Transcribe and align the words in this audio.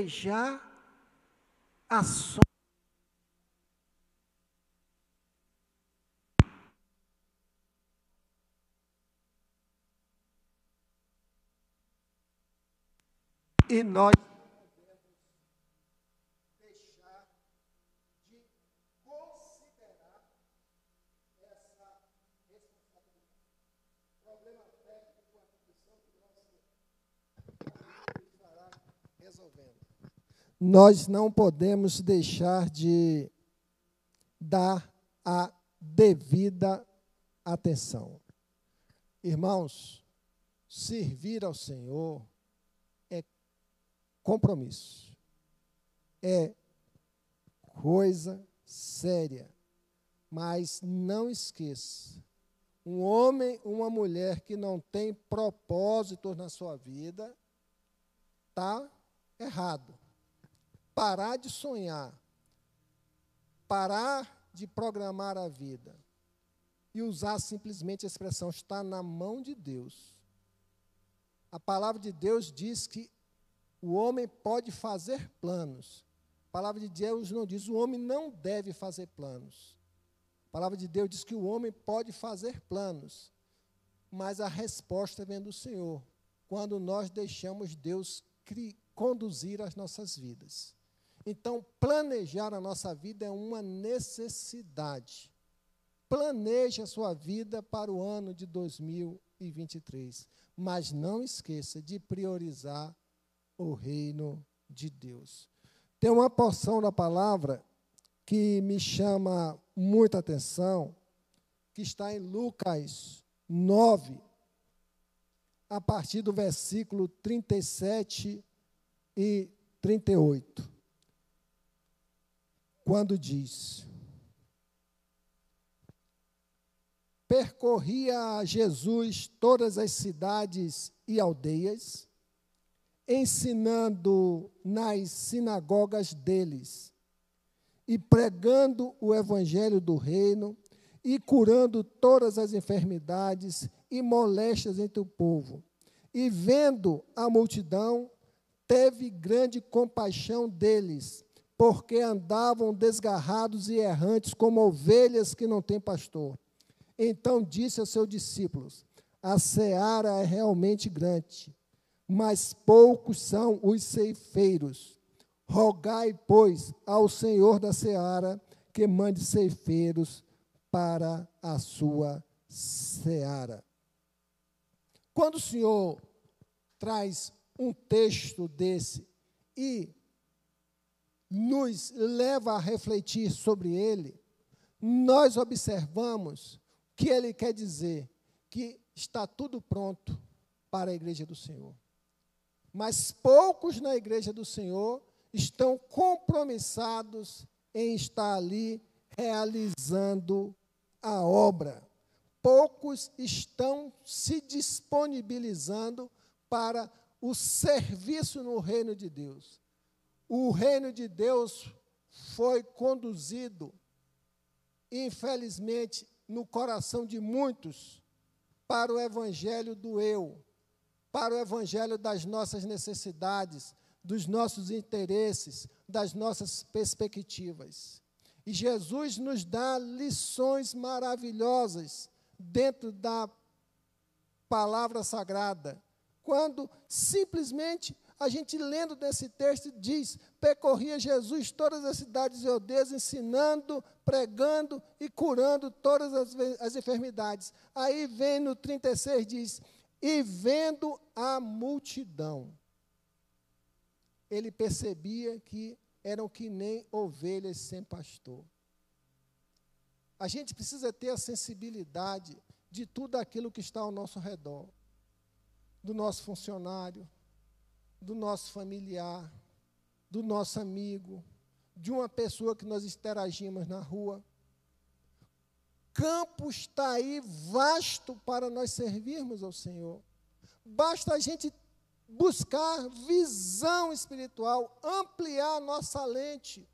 planejar 0.00 0.60
ações. 1.88 2.40
E 13.68 13.84
nós 13.84 14.12
deixar 16.58 17.28
de 18.28 18.42
considerar 19.04 20.26
essa 21.40 21.86
responsabilidade. 22.48 23.14
Problema 24.24 24.64
técnico, 24.84 25.38
a 25.38 25.44
condição 25.46 25.94
que 26.02 26.18
nosso 26.18 26.40
estará 28.34 28.70
resolvendo. 29.20 29.90
Nós 30.60 31.08
não 31.08 31.32
podemos 31.32 32.00
deixar 32.00 32.68
de 32.68 33.30
dar 34.38 34.92
a 35.24 35.50
devida 35.80 36.86
atenção. 37.44 38.20
Irmãos, 39.22 40.04
servir 40.68 41.44
ao 41.44 41.54
Senhor 41.54 42.22
compromisso. 44.22 45.16
É 46.22 46.54
coisa 47.60 48.46
séria. 48.64 49.48
Mas 50.30 50.80
não 50.82 51.28
esqueça: 51.28 52.22
um 52.86 53.00
homem, 53.00 53.60
uma 53.64 53.90
mulher 53.90 54.40
que 54.40 54.56
não 54.56 54.78
tem 54.78 55.12
propósitos 55.12 56.36
na 56.36 56.48
sua 56.48 56.76
vida, 56.76 57.36
está 58.48 58.88
errado. 59.38 59.98
Parar 61.00 61.38
de 61.38 61.48
sonhar, 61.48 62.14
parar 63.66 64.50
de 64.52 64.66
programar 64.66 65.38
a 65.38 65.48
vida 65.48 65.96
e 66.94 67.00
usar 67.00 67.38
simplesmente 67.38 68.04
a 68.04 68.06
expressão 68.06 68.50
está 68.50 68.82
na 68.82 69.02
mão 69.02 69.40
de 69.40 69.54
Deus. 69.54 70.14
A 71.50 71.58
palavra 71.58 71.98
de 71.98 72.12
Deus 72.12 72.52
diz 72.52 72.86
que 72.86 73.10
o 73.80 73.94
homem 73.94 74.28
pode 74.28 74.70
fazer 74.70 75.26
planos. 75.40 76.04
A 76.48 76.52
palavra 76.52 76.78
de 76.78 76.90
Deus 76.90 77.30
não 77.30 77.46
diz 77.46 77.66
o 77.66 77.76
homem 77.76 77.98
não 77.98 78.28
deve 78.30 78.74
fazer 78.74 79.06
planos. 79.06 79.78
A 80.48 80.52
palavra 80.52 80.76
de 80.76 80.86
Deus 80.86 81.08
diz 81.08 81.24
que 81.24 81.34
o 81.34 81.46
homem 81.46 81.72
pode 81.72 82.12
fazer 82.12 82.60
planos, 82.68 83.32
mas 84.10 84.38
a 84.38 84.48
resposta 84.48 85.24
vem 85.24 85.40
do 85.40 85.50
Senhor, 85.50 86.06
quando 86.46 86.78
nós 86.78 87.08
deixamos 87.08 87.74
Deus 87.74 88.22
conduzir 88.94 89.62
as 89.62 89.74
nossas 89.74 90.14
vidas. 90.14 90.78
Então, 91.24 91.64
planejar 91.78 92.54
a 92.54 92.60
nossa 92.60 92.94
vida 92.94 93.26
é 93.26 93.30
uma 93.30 93.60
necessidade. 93.60 95.30
Planeje 96.08 96.82
a 96.82 96.86
sua 96.86 97.14
vida 97.14 97.62
para 97.62 97.92
o 97.92 98.02
ano 98.02 98.34
de 98.34 98.46
2023, 98.46 100.26
mas 100.56 100.92
não 100.92 101.22
esqueça 101.22 101.80
de 101.80 102.00
priorizar 102.00 102.94
o 103.56 103.74
reino 103.74 104.44
de 104.68 104.90
Deus. 104.90 105.48
Tem 105.98 106.10
uma 106.10 106.30
porção 106.30 106.80
da 106.80 106.90
palavra 106.90 107.62
que 108.24 108.60
me 108.62 108.80
chama 108.80 109.60
muita 109.76 110.18
atenção, 110.18 110.96
que 111.72 111.82
está 111.82 112.14
em 112.14 112.18
Lucas 112.18 113.22
9, 113.48 114.18
a 115.68 115.80
partir 115.80 116.22
do 116.22 116.32
versículo 116.32 117.06
37 117.06 118.42
e 119.16 119.48
38. 119.80 120.79
Quando 122.84 123.18
diz: 123.18 123.86
Percorria 127.28 128.44
Jesus 128.44 129.30
todas 129.38 129.78
as 129.78 129.92
cidades 129.92 130.92
e 131.06 131.20
aldeias, 131.20 132.08
ensinando 133.06 134.50
nas 134.64 135.10
sinagogas 135.10 136.12
deles 136.12 136.92
e 137.86 137.98
pregando 137.98 138.94
o 139.00 139.14
evangelho 139.14 139.80
do 139.80 139.96
reino 139.96 140.56
e 141.04 141.18
curando 141.18 141.82
todas 141.82 142.38
as 142.38 142.52
enfermidades 142.52 143.68
e 143.90 144.00
moléstias 144.00 144.78
entre 144.78 145.00
o 145.00 145.06
povo. 145.06 145.62
E 146.14 146.30
vendo 146.30 147.04
a 147.16 147.28
multidão, 147.28 148.10
teve 148.66 149.10
grande 149.10 149.60
compaixão 149.60 150.48
deles, 150.48 151.24
porque 151.60 151.96
andavam 151.98 152.72
desgarrados 152.72 153.68
e 153.68 153.74
errantes 153.74 154.32
como 154.32 154.62
ovelhas 154.62 155.34
que 155.34 155.46
não 155.46 155.60
têm 155.60 155.78
pastor. 155.78 156.38
Então 156.98 157.42
disse 157.42 157.80
aos 157.80 157.90
seus 157.90 158.08
discípulos: 158.08 158.86
A 159.22 159.38
seara 159.38 160.22
é 160.22 160.24
realmente 160.24 160.88
grande, 160.88 161.54
mas 162.08 162.54
poucos 162.54 163.20
são 163.20 163.60
os 163.62 163.84
ceifeiros. 163.84 164.98
Rogai, 165.46 166.18
pois, 166.26 166.72
ao 166.86 167.10
Senhor 167.10 167.60
da 167.60 167.74
seara 167.74 168.40
que 168.72 168.86
mande 168.86 169.22
ceifeiros 169.22 170.24
para 170.70 171.28
a 171.42 171.58
sua 171.58 172.24
seara. 172.48 173.62
Quando 175.12 175.34
o 175.34 175.40
Senhor 175.40 176.00
traz 176.78 177.30
um 177.58 177.70
texto 177.70 178.48
desse 178.48 179.06
e 179.54 179.90
nos 181.30 181.90
leva 181.92 182.54
a 182.54 182.58
refletir 182.58 183.30
sobre 183.30 183.74
ele, 183.74 184.20
nós 184.80 185.36
observamos 185.36 186.60
que 186.96 187.08
ele 187.08 187.32
quer 187.32 187.52
dizer 187.52 188.10
que 188.48 188.80
está 188.94 189.26
tudo 189.26 189.60
pronto 189.60 190.20
para 190.70 190.90
a 190.90 190.94
igreja 190.94 191.24
do 191.24 191.34
Senhor 191.34 191.74
mas 192.72 193.10
poucos 193.10 193.80
na 193.80 193.96
igreja 193.96 194.32
do 194.32 194.44
Senhor 194.44 195.02
estão 195.32 195.76
compromissados 195.76 197.46
em 197.74 197.94
estar 197.94 198.34
ali 198.34 198.82
realizando 199.16 200.54
a 201.02 201.20
obra. 201.22 201.82
Poucos 202.42 203.10
estão 203.18 203.92
se 204.04 204.40
disponibilizando 204.40 206.10
para 206.48 206.90
o 207.20 207.34
serviço 207.34 208.42
no 208.42 208.58
reino 208.58 208.94
de 208.94 209.10
Deus. 209.10 209.60
O 210.32 210.52
reino 210.52 210.92
de 210.92 211.08
Deus 211.08 211.68
foi 212.36 212.62
conduzido, 212.62 213.74
infelizmente, 214.88 216.06
no 216.28 216.46
coração 216.46 217.04
de 217.04 217.18
muitos 217.18 218.00
para 218.68 218.94
o 218.94 219.00
evangelho 219.00 219.74
do 219.74 220.00
eu, 220.00 220.40
para 221.10 221.34
o 221.34 221.38
evangelho 221.38 221.98
das 221.98 222.24
nossas 222.24 222.64
necessidades, 222.64 223.74
dos 224.04 224.28
nossos 224.28 224.70
interesses, 224.70 225.66
das 225.88 226.14
nossas 226.14 226.62
perspectivas. 226.62 228.00
E 228.46 228.52
Jesus 228.52 229.18
nos 229.18 229.44
dá 229.44 229.78
lições 229.78 230.74
maravilhosas 230.74 232.08
dentro 232.38 232.92
da 232.92 233.28
palavra 234.48 235.02
sagrada, 235.02 235.82
quando 236.22 236.70
simplesmente 236.86 237.96
a 238.20 238.28
gente 238.28 238.58
lendo 238.58 238.94
desse 238.94 239.30
texto 239.30 239.72
diz: 239.72 240.18
percorria 240.38 240.98
Jesus 240.98 241.50
todas 241.50 241.82
as 241.86 241.96
cidades 241.96 242.42
e 242.42 242.48
aldeias, 242.48 242.92
ensinando, 242.92 243.82
pregando 244.04 244.82
e 245.00 245.08
curando 245.08 245.70
todas 245.70 246.12
as, 246.12 246.36
as 246.60 246.76
enfermidades. 246.76 247.50
Aí 247.74 248.06
vem 248.06 248.38
no 248.38 248.54
36 248.54 249.26
diz: 249.26 249.62
e 250.02 250.22
vendo 250.22 251.00
a 251.16 251.40
multidão, 251.40 252.52
ele 254.30 254.52
percebia 254.52 255.40
que 255.40 255.78
eram 256.04 256.28
que 256.28 256.50
nem 256.50 256.86
ovelhas 256.92 257.56
sem 257.56 257.82
pastor. 257.82 258.44
A 260.18 260.28
gente 260.28 260.54
precisa 260.54 260.92
ter 260.92 261.08
a 261.08 261.16
sensibilidade 261.16 262.36
de 262.70 262.84
tudo 262.84 263.16
aquilo 263.16 263.50
que 263.50 263.60
está 263.60 263.80
ao 263.80 263.90
nosso 263.90 264.18
redor, 264.20 264.68
do 265.82 265.94
nosso 265.94 266.22
funcionário, 266.22 267.08
do 268.00 268.14
nosso 268.14 268.52
familiar, 268.52 269.30
do 270.10 270.22
nosso 270.22 270.60
amigo, 270.60 271.24
de 271.76 271.92
uma 271.92 272.08
pessoa 272.08 272.56
que 272.56 272.64
nós 272.64 272.84
interagimos 272.84 273.68
na 273.68 273.80
rua 273.80 274.24
campo 276.00 276.48
está 276.48 276.92
aí 276.92 277.20
vasto 277.50 278.16
para 278.24 278.48
nós 278.48 278.72
servirmos 278.72 279.42
ao 279.42 279.52
Senhor. 279.52 280.00
Basta 280.64 281.14
a 281.14 281.18
gente 281.18 281.52
buscar 282.08 282.88
visão 283.06 283.92
espiritual, 283.92 284.78
ampliar 284.82 285.60
nossa 285.60 286.02
lente. 286.04 286.66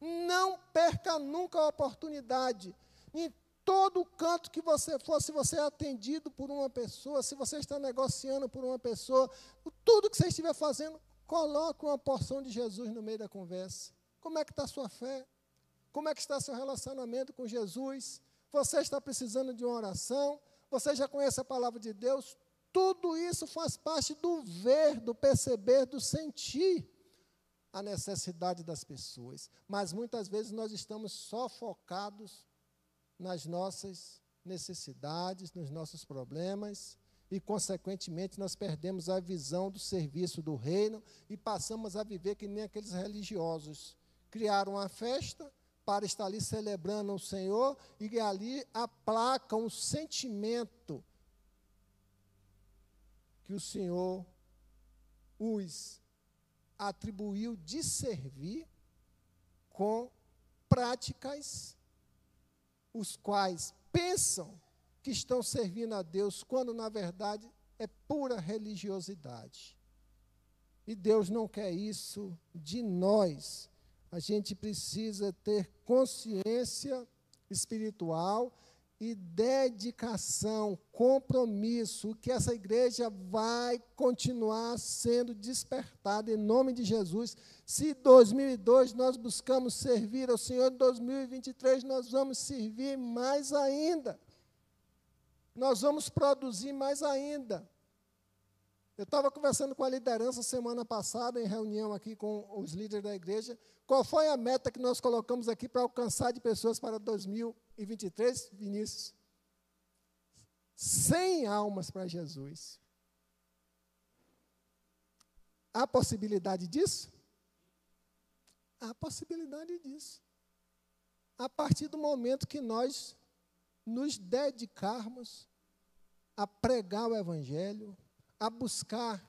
Não 0.00 0.58
perca 0.72 1.18
nunca 1.18 1.58
a 1.58 1.68
oportunidade. 1.68 2.74
Em 3.14 3.32
todo 3.64 4.04
canto 4.04 4.50
que 4.50 4.60
você 4.60 4.98
for, 4.98 5.20
se 5.22 5.32
você 5.32 5.56
é 5.56 5.60
atendido 5.62 6.30
por 6.30 6.50
uma 6.50 6.68
pessoa, 6.68 7.22
se 7.22 7.34
você 7.34 7.58
está 7.58 7.78
negociando 7.78 8.48
por 8.48 8.64
uma 8.64 8.78
pessoa, 8.78 9.30
tudo 9.84 10.10
que 10.10 10.16
você 10.16 10.28
estiver 10.28 10.54
fazendo, 10.54 11.00
Coloque 11.32 11.86
uma 11.86 11.96
porção 11.96 12.42
de 12.42 12.50
Jesus 12.50 12.90
no 12.90 13.02
meio 13.02 13.16
da 13.16 13.26
conversa. 13.26 13.90
Como 14.20 14.38
é 14.38 14.44
que 14.44 14.52
está 14.52 14.64
a 14.64 14.66
sua 14.66 14.86
fé? 14.86 15.26
Como 15.90 16.06
é 16.06 16.14
que 16.14 16.20
está 16.20 16.38
seu 16.38 16.54
relacionamento 16.54 17.32
com 17.32 17.46
Jesus? 17.46 18.20
Você 18.52 18.82
está 18.82 19.00
precisando 19.00 19.54
de 19.54 19.64
uma 19.64 19.74
oração? 19.76 20.38
Você 20.70 20.94
já 20.94 21.08
conhece 21.08 21.40
a 21.40 21.44
palavra 21.44 21.80
de 21.80 21.94
Deus? 21.94 22.36
Tudo 22.70 23.16
isso 23.16 23.46
faz 23.46 23.78
parte 23.78 24.14
do 24.14 24.42
ver, 24.42 25.00
do 25.00 25.14
perceber, 25.14 25.86
do 25.86 25.98
sentir 25.98 26.86
a 27.72 27.82
necessidade 27.82 28.62
das 28.62 28.84
pessoas. 28.84 29.48
Mas 29.66 29.90
muitas 29.90 30.28
vezes 30.28 30.52
nós 30.52 30.70
estamos 30.70 31.12
só 31.12 31.48
focados 31.48 32.44
nas 33.22 33.46
nossas 33.46 34.20
necessidades, 34.44 35.52
nos 35.52 35.70
nossos 35.70 36.04
problemas, 36.04 36.98
e, 37.30 37.40
consequentemente, 37.40 38.38
nós 38.38 38.54
perdemos 38.54 39.08
a 39.08 39.18
visão 39.18 39.70
do 39.70 39.78
serviço 39.78 40.42
do 40.42 40.54
reino 40.54 41.02
e 41.30 41.36
passamos 41.36 41.96
a 41.96 42.02
viver 42.02 42.34
que 42.34 42.46
nem 42.46 42.64
aqueles 42.64 42.92
religiosos. 42.92 43.96
Criaram 44.30 44.72
uma 44.72 44.88
festa 44.88 45.50
para 45.84 46.04
estar 46.04 46.26
ali 46.26 46.40
celebrando 46.40 47.14
o 47.14 47.18
Senhor 47.18 47.78
e 47.98 48.20
ali 48.20 48.62
aplacam 48.74 49.64
o 49.64 49.70
sentimento 49.70 51.02
que 53.44 53.54
o 53.54 53.60
Senhor 53.60 54.26
os 55.38 56.00
atribuiu 56.78 57.56
de 57.56 57.82
servir 57.82 58.68
com 59.70 60.10
práticas 60.68 61.76
os 62.92 63.16
quais 63.16 63.74
pensam 63.90 64.60
que 65.02 65.10
estão 65.10 65.42
servindo 65.42 65.94
a 65.94 66.02
Deus, 66.02 66.42
quando 66.42 66.72
na 66.72 66.88
verdade 66.88 67.50
é 67.78 67.86
pura 67.86 68.38
religiosidade. 68.38 69.76
E 70.86 70.94
Deus 70.94 71.28
não 71.28 71.48
quer 71.48 71.72
isso 71.72 72.36
de 72.54 72.82
nós. 72.82 73.70
A 74.10 74.18
gente 74.18 74.54
precisa 74.54 75.32
ter 75.44 75.70
consciência 75.84 77.06
espiritual 77.50 78.52
e 79.04 79.16
dedicação, 79.16 80.78
compromisso, 80.92 82.14
que 82.20 82.30
essa 82.30 82.54
igreja 82.54 83.10
vai 83.10 83.82
continuar 83.96 84.78
sendo 84.78 85.34
despertada 85.34 86.30
em 86.30 86.36
nome 86.36 86.72
de 86.72 86.84
Jesus. 86.84 87.36
Se 87.66 87.88
em 87.90 87.94
2002 87.94 88.94
nós 88.94 89.16
buscamos 89.16 89.74
servir 89.74 90.30
ao 90.30 90.38
Senhor, 90.38 90.70
em 90.70 90.76
2023 90.76 91.82
nós 91.82 92.12
vamos 92.12 92.38
servir 92.38 92.96
mais 92.96 93.52
ainda. 93.52 94.20
Nós 95.52 95.80
vamos 95.80 96.08
produzir 96.08 96.72
mais 96.72 97.02
ainda. 97.02 97.68
Eu 99.02 99.04
estava 99.04 99.32
conversando 99.32 99.74
com 99.74 99.82
a 99.82 99.88
liderança 99.88 100.44
semana 100.44 100.84
passada, 100.84 101.40
em 101.40 101.44
reunião 101.44 101.92
aqui 101.92 102.14
com 102.14 102.48
os 102.56 102.72
líderes 102.72 103.02
da 103.02 103.12
igreja. 103.12 103.58
Qual 103.84 104.04
foi 104.04 104.28
a 104.28 104.36
meta 104.36 104.70
que 104.70 104.78
nós 104.78 105.00
colocamos 105.00 105.48
aqui 105.48 105.68
para 105.68 105.82
alcançar 105.82 106.30
de 106.30 106.40
pessoas 106.40 106.78
para 106.78 107.00
2023, 107.00 108.50
Vinícius? 108.52 109.12
100 110.76 111.48
almas 111.48 111.90
para 111.90 112.06
Jesus. 112.06 112.78
Há 115.74 115.84
possibilidade 115.84 116.68
disso? 116.68 117.12
Há 118.80 118.94
possibilidade 118.94 119.80
disso. 119.80 120.22
A 121.36 121.48
partir 121.48 121.88
do 121.88 121.98
momento 121.98 122.46
que 122.46 122.60
nós 122.60 123.16
nos 123.84 124.16
dedicarmos 124.16 125.48
a 126.36 126.46
pregar 126.46 127.08
o 127.08 127.16
Evangelho, 127.16 127.96
a 128.42 128.50
buscar 128.50 129.24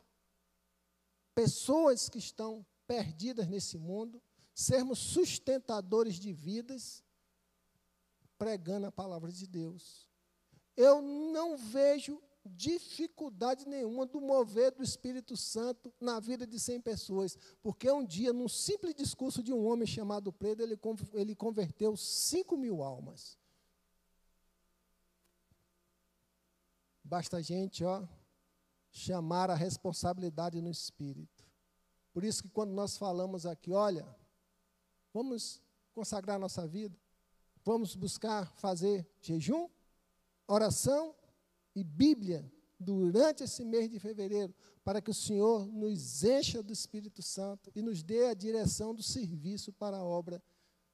pessoas 1.36 2.10
que 2.10 2.18
estão 2.18 2.66
perdidas 2.88 3.48
nesse 3.48 3.78
mundo, 3.78 4.20
sermos 4.56 4.98
sustentadores 4.98 6.16
de 6.16 6.34
vidas, 6.34 7.04
pregando 8.40 8.88
a 8.88 8.92
palavra 8.92 9.32
de 9.32 9.46
Deus. 9.46 10.10
Eu 10.76 11.00
não 11.00 11.56
vejo 11.56 12.20
dificuldade 12.44 13.68
nenhuma 13.68 14.08
do 14.08 14.20
mover 14.20 14.72
do 14.72 14.82
Espírito 14.82 15.38
Santo 15.38 15.94
na 16.02 16.20
vida 16.20 16.48
de 16.48 16.60
100 16.60 16.82
pessoas, 16.82 17.38
porque 17.62 17.92
um 17.92 18.04
dia, 18.04 18.34
num 18.34 18.50
simples 18.50 18.96
discurso 18.96 19.44
de 19.44 19.54
um 19.54 19.64
homem 19.68 19.86
chamado 19.86 20.34
Pedro, 20.34 20.64
ele, 20.66 20.80
ele 21.14 21.36
converteu 21.36 21.96
5 21.96 22.58
mil 22.58 22.82
almas. 22.82 23.38
Basta 27.04 27.38
a 27.38 27.42
gente, 27.42 27.84
ó, 27.84 28.04
chamar 28.94 29.50
a 29.50 29.56
responsabilidade 29.56 30.62
no 30.62 30.70
espírito. 30.70 31.44
Por 32.14 32.24
isso 32.24 32.44
que 32.44 32.50
quando 32.50 32.72
nós 32.72 32.96
falamos 32.96 33.44
aqui, 33.46 33.72
olha, 33.72 34.08
vamos 35.12 35.60
consagrar 35.92 36.40
nossa 36.40 36.68
vida, 36.68 36.96
vamos 37.66 37.96
buscar 37.96 38.54
fazer 38.56 39.06
jejum, 39.20 39.68
oração 40.48 41.16
e 41.76 41.84
Bíblia 41.84 42.50
durante 42.80 43.44
esse 43.44 43.66
mês 43.66 43.90
de 43.90 43.98
fevereiro, 43.98 44.54
para 44.84 45.02
que 45.02 45.10
o 45.10 45.14
Senhor 45.14 45.66
nos 45.66 46.24
encha 46.24 46.62
do 46.62 46.72
Espírito 46.72 47.22
Santo 47.24 47.72
e 47.76 47.82
nos 47.82 48.04
dê 48.04 48.28
a 48.28 48.34
direção 48.34 48.94
do 48.94 49.02
serviço 49.02 49.74
para 49.74 49.98
a 49.98 50.04
obra 50.04 50.44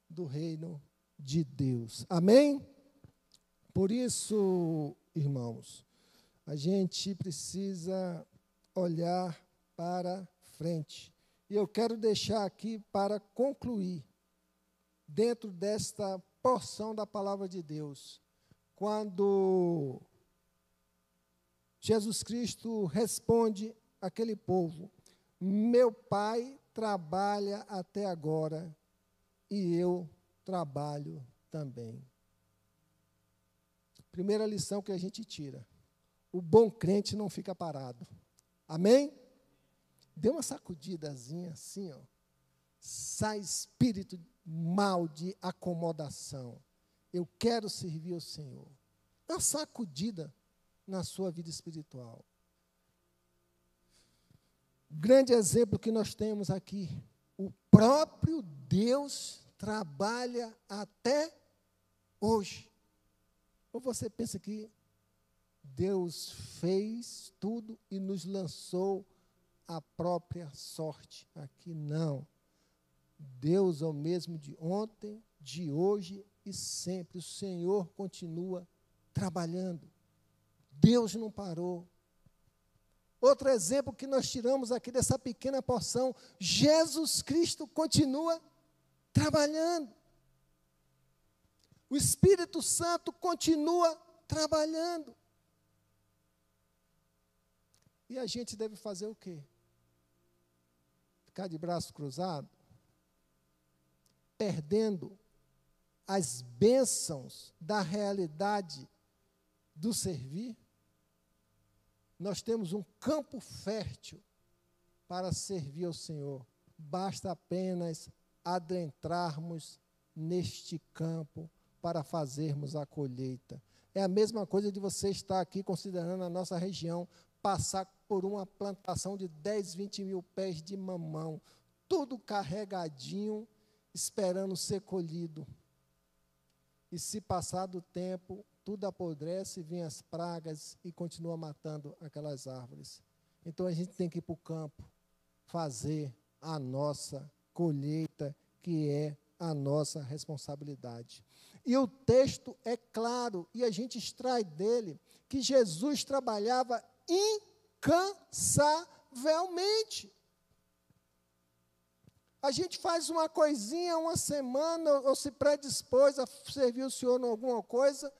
do 0.08 0.24
reino 0.24 0.82
de 1.18 1.44
Deus. 1.44 2.06
Amém? 2.08 2.66
Por 3.74 3.92
isso, 3.92 4.96
irmãos, 5.14 5.84
a 6.46 6.56
gente 6.56 7.14
precisa 7.14 8.26
olhar 8.74 9.38
para 9.76 10.28
frente. 10.56 11.12
E 11.48 11.54
eu 11.54 11.66
quero 11.66 11.96
deixar 11.96 12.44
aqui 12.44 12.78
para 12.92 13.18
concluir, 13.18 14.04
dentro 15.06 15.50
desta 15.50 16.18
porção 16.42 16.94
da 16.94 17.06
palavra 17.06 17.48
de 17.48 17.62
Deus, 17.62 18.20
quando 18.76 20.00
Jesus 21.80 22.22
Cristo 22.22 22.84
responde 22.84 23.74
àquele 24.00 24.36
povo: 24.36 24.90
Meu 25.40 25.92
pai 25.92 26.58
trabalha 26.72 27.60
até 27.68 28.06
agora 28.06 28.74
e 29.50 29.74
eu 29.74 30.08
trabalho 30.44 31.26
também. 31.50 32.04
Primeira 34.12 34.46
lição 34.46 34.82
que 34.82 34.92
a 34.92 34.98
gente 34.98 35.24
tira: 35.24 35.66
o 36.32 36.40
bom 36.40 36.70
crente 36.70 37.16
não 37.16 37.28
fica 37.28 37.54
parado. 37.54 38.06
Amém? 38.66 39.12
Dê 40.14 40.28
uma 40.28 40.42
sacudidazinha 40.42 41.52
assim, 41.52 41.90
ó. 41.92 42.00
Sai 42.78 43.38
espírito 43.38 44.18
mal 44.44 45.08
de 45.08 45.36
acomodação. 45.40 46.60
Eu 47.12 47.28
quero 47.38 47.68
servir 47.68 48.14
ao 48.14 48.20
Senhor. 48.20 48.68
Uma 49.28 49.40
sacudida 49.40 50.32
na 50.86 51.04
sua 51.04 51.30
vida 51.30 51.48
espiritual. 51.48 52.24
Grande 54.90 55.32
exemplo 55.32 55.78
que 55.78 55.92
nós 55.92 56.14
temos 56.14 56.50
aqui. 56.50 56.88
O 57.36 57.50
próprio 57.70 58.42
Deus 58.42 59.46
trabalha 59.56 60.56
até 60.68 61.32
hoje. 62.20 62.68
Ou 63.72 63.80
você 63.80 64.10
pensa 64.10 64.38
que 64.38 64.68
Deus 65.80 66.32
fez 66.60 67.32
tudo 67.40 67.78
e 67.90 67.98
nos 67.98 68.26
lançou 68.26 69.02
a 69.66 69.80
própria 69.80 70.50
sorte. 70.52 71.26
Aqui 71.34 71.72
não. 71.72 72.28
Deus 73.18 73.80
é 73.80 73.86
o 73.86 73.92
mesmo 73.94 74.38
de 74.38 74.54
ontem, 74.60 75.24
de 75.40 75.72
hoje 75.72 76.22
e 76.44 76.52
sempre. 76.52 77.16
O 77.16 77.22
Senhor 77.22 77.88
continua 77.94 78.68
trabalhando. 79.14 79.90
Deus 80.70 81.14
não 81.14 81.30
parou. 81.30 81.88
Outro 83.18 83.48
exemplo 83.48 83.90
que 83.90 84.06
nós 84.06 84.30
tiramos 84.30 84.70
aqui 84.70 84.92
dessa 84.92 85.18
pequena 85.18 85.62
porção: 85.62 86.14
Jesus 86.38 87.22
Cristo 87.22 87.66
continua 87.66 88.38
trabalhando. 89.14 89.90
O 91.88 91.96
Espírito 91.96 92.60
Santo 92.60 93.10
continua 93.14 93.96
trabalhando. 94.28 95.16
E 98.10 98.18
a 98.18 98.26
gente 98.26 98.56
deve 98.56 98.74
fazer 98.74 99.06
o 99.06 99.14
quê? 99.14 99.40
Ficar 101.26 101.46
de 101.46 101.56
braço 101.56 101.94
cruzado? 101.94 102.50
Perdendo 104.36 105.16
as 106.08 106.42
bênçãos 106.42 107.54
da 107.60 107.80
realidade 107.80 108.90
do 109.76 109.94
servir? 109.94 110.58
Nós 112.18 112.42
temos 112.42 112.72
um 112.72 112.82
campo 112.98 113.38
fértil 113.38 114.20
para 115.06 115.32
servir 115.32 115.84
ao 115.84 115.92
Senhor. 115.92 116.44
Basta 116.76 117.30
apenas 117.30 118.10
adentrarmos 118.44 119.78
neste 120.16 120.80
campo 120.92 121.48
para 121.80 122.02
fazermos 122.02 122.74
a 122.74 122.84
colheita. 122.84 123.62
É 123.94 124.02
a 124.02 124.08
mesma 124.08 124.44
coisa 124.48 124.72
de 124.72 124.80
você 124.80 125.10
estar 125.10 125.40
aqui 125.40 125.62
considerando 125.62 126.24
a 126.24 126.28
nossa 126.28 126.58
região 126.58 127.08
passar 127.40 127.88
por 128.10 128.24
uma 128.24 128.44
plantação 128.44 129.16
de 129.16 129.28
10, 129.28 129.76
20 129.76 130.04
mil 130.04 130.20
pés 130.20 130.60
de 130.60 130.76
mamão, 130.76 131.40
tudo 131.88 132.18
carregadinho, 132.18 133.46
esperando 133.94 134.56
ser 134.56 134.80
colhido. 134.80 135.46
E 136.90 136.98
se 136.98 137.20
passar 137.20 137.66
do 137.66 137.80
tempo, 137.80 138.44
tudo 138.64 138.84
apodrece, 138.84 139.62
vêm 139.62 139.84
as 139.84 140.02
pragas 140.02 140.76
e 140.82 140.90
continua 140.90 141.36
matando 141.36 141.96
aquelas 142.00 142.48
árvores. 142.48 143.00
Então 143.46 143.64
a 143.64 143.72
gente 143.72 143.92
tem 143.92 144.10
que 144.10 144.18
ir 144.18 144.22
para 144.22 144.32
o 144.32 144.38
campo 144.38 144.82
fazer 145.46 146.12
a 146.40 146.58
nossa 146.58 147.30
colheita, 147.54 148.34
que 148.60 148.88
é 148.88 149.16
a 149.38 149.54
nossa 149.54 150.02
responsabilidade. 150.02 151.24
E 151.64 151.76
o 151.76 151.86
texto 151.86 152.56
é 152.64 152.76
claro, 152.76 153.48
e 153.54 153.62
a 153.62 153.70
gente 153.70 153.98
extrai 153.98 154.42
dele 154.42 154.98
que 155.28 155.40
Jesus 155.40 156.02
trabalhava 156.02 156.82
incansavelmente. 157.80 160.12
A 162.42 162.50
gente 162.50 162.78
faz 162.78 163.10
uma 163.10 163.28
coisinha 163.28 163.98
uma 163.98 164.16
semana, 164.16 165.00
ou 165.00 165.14
se 165.14 165.30
predispôs 165.30 166.18
a 166.18 166.26
servir 166.26 166.84
o 166.84 166.90
Senhor 166.90 167.20
em 167.20 167.28
alguma 167.28 167.62
coisa. 167.62 168.10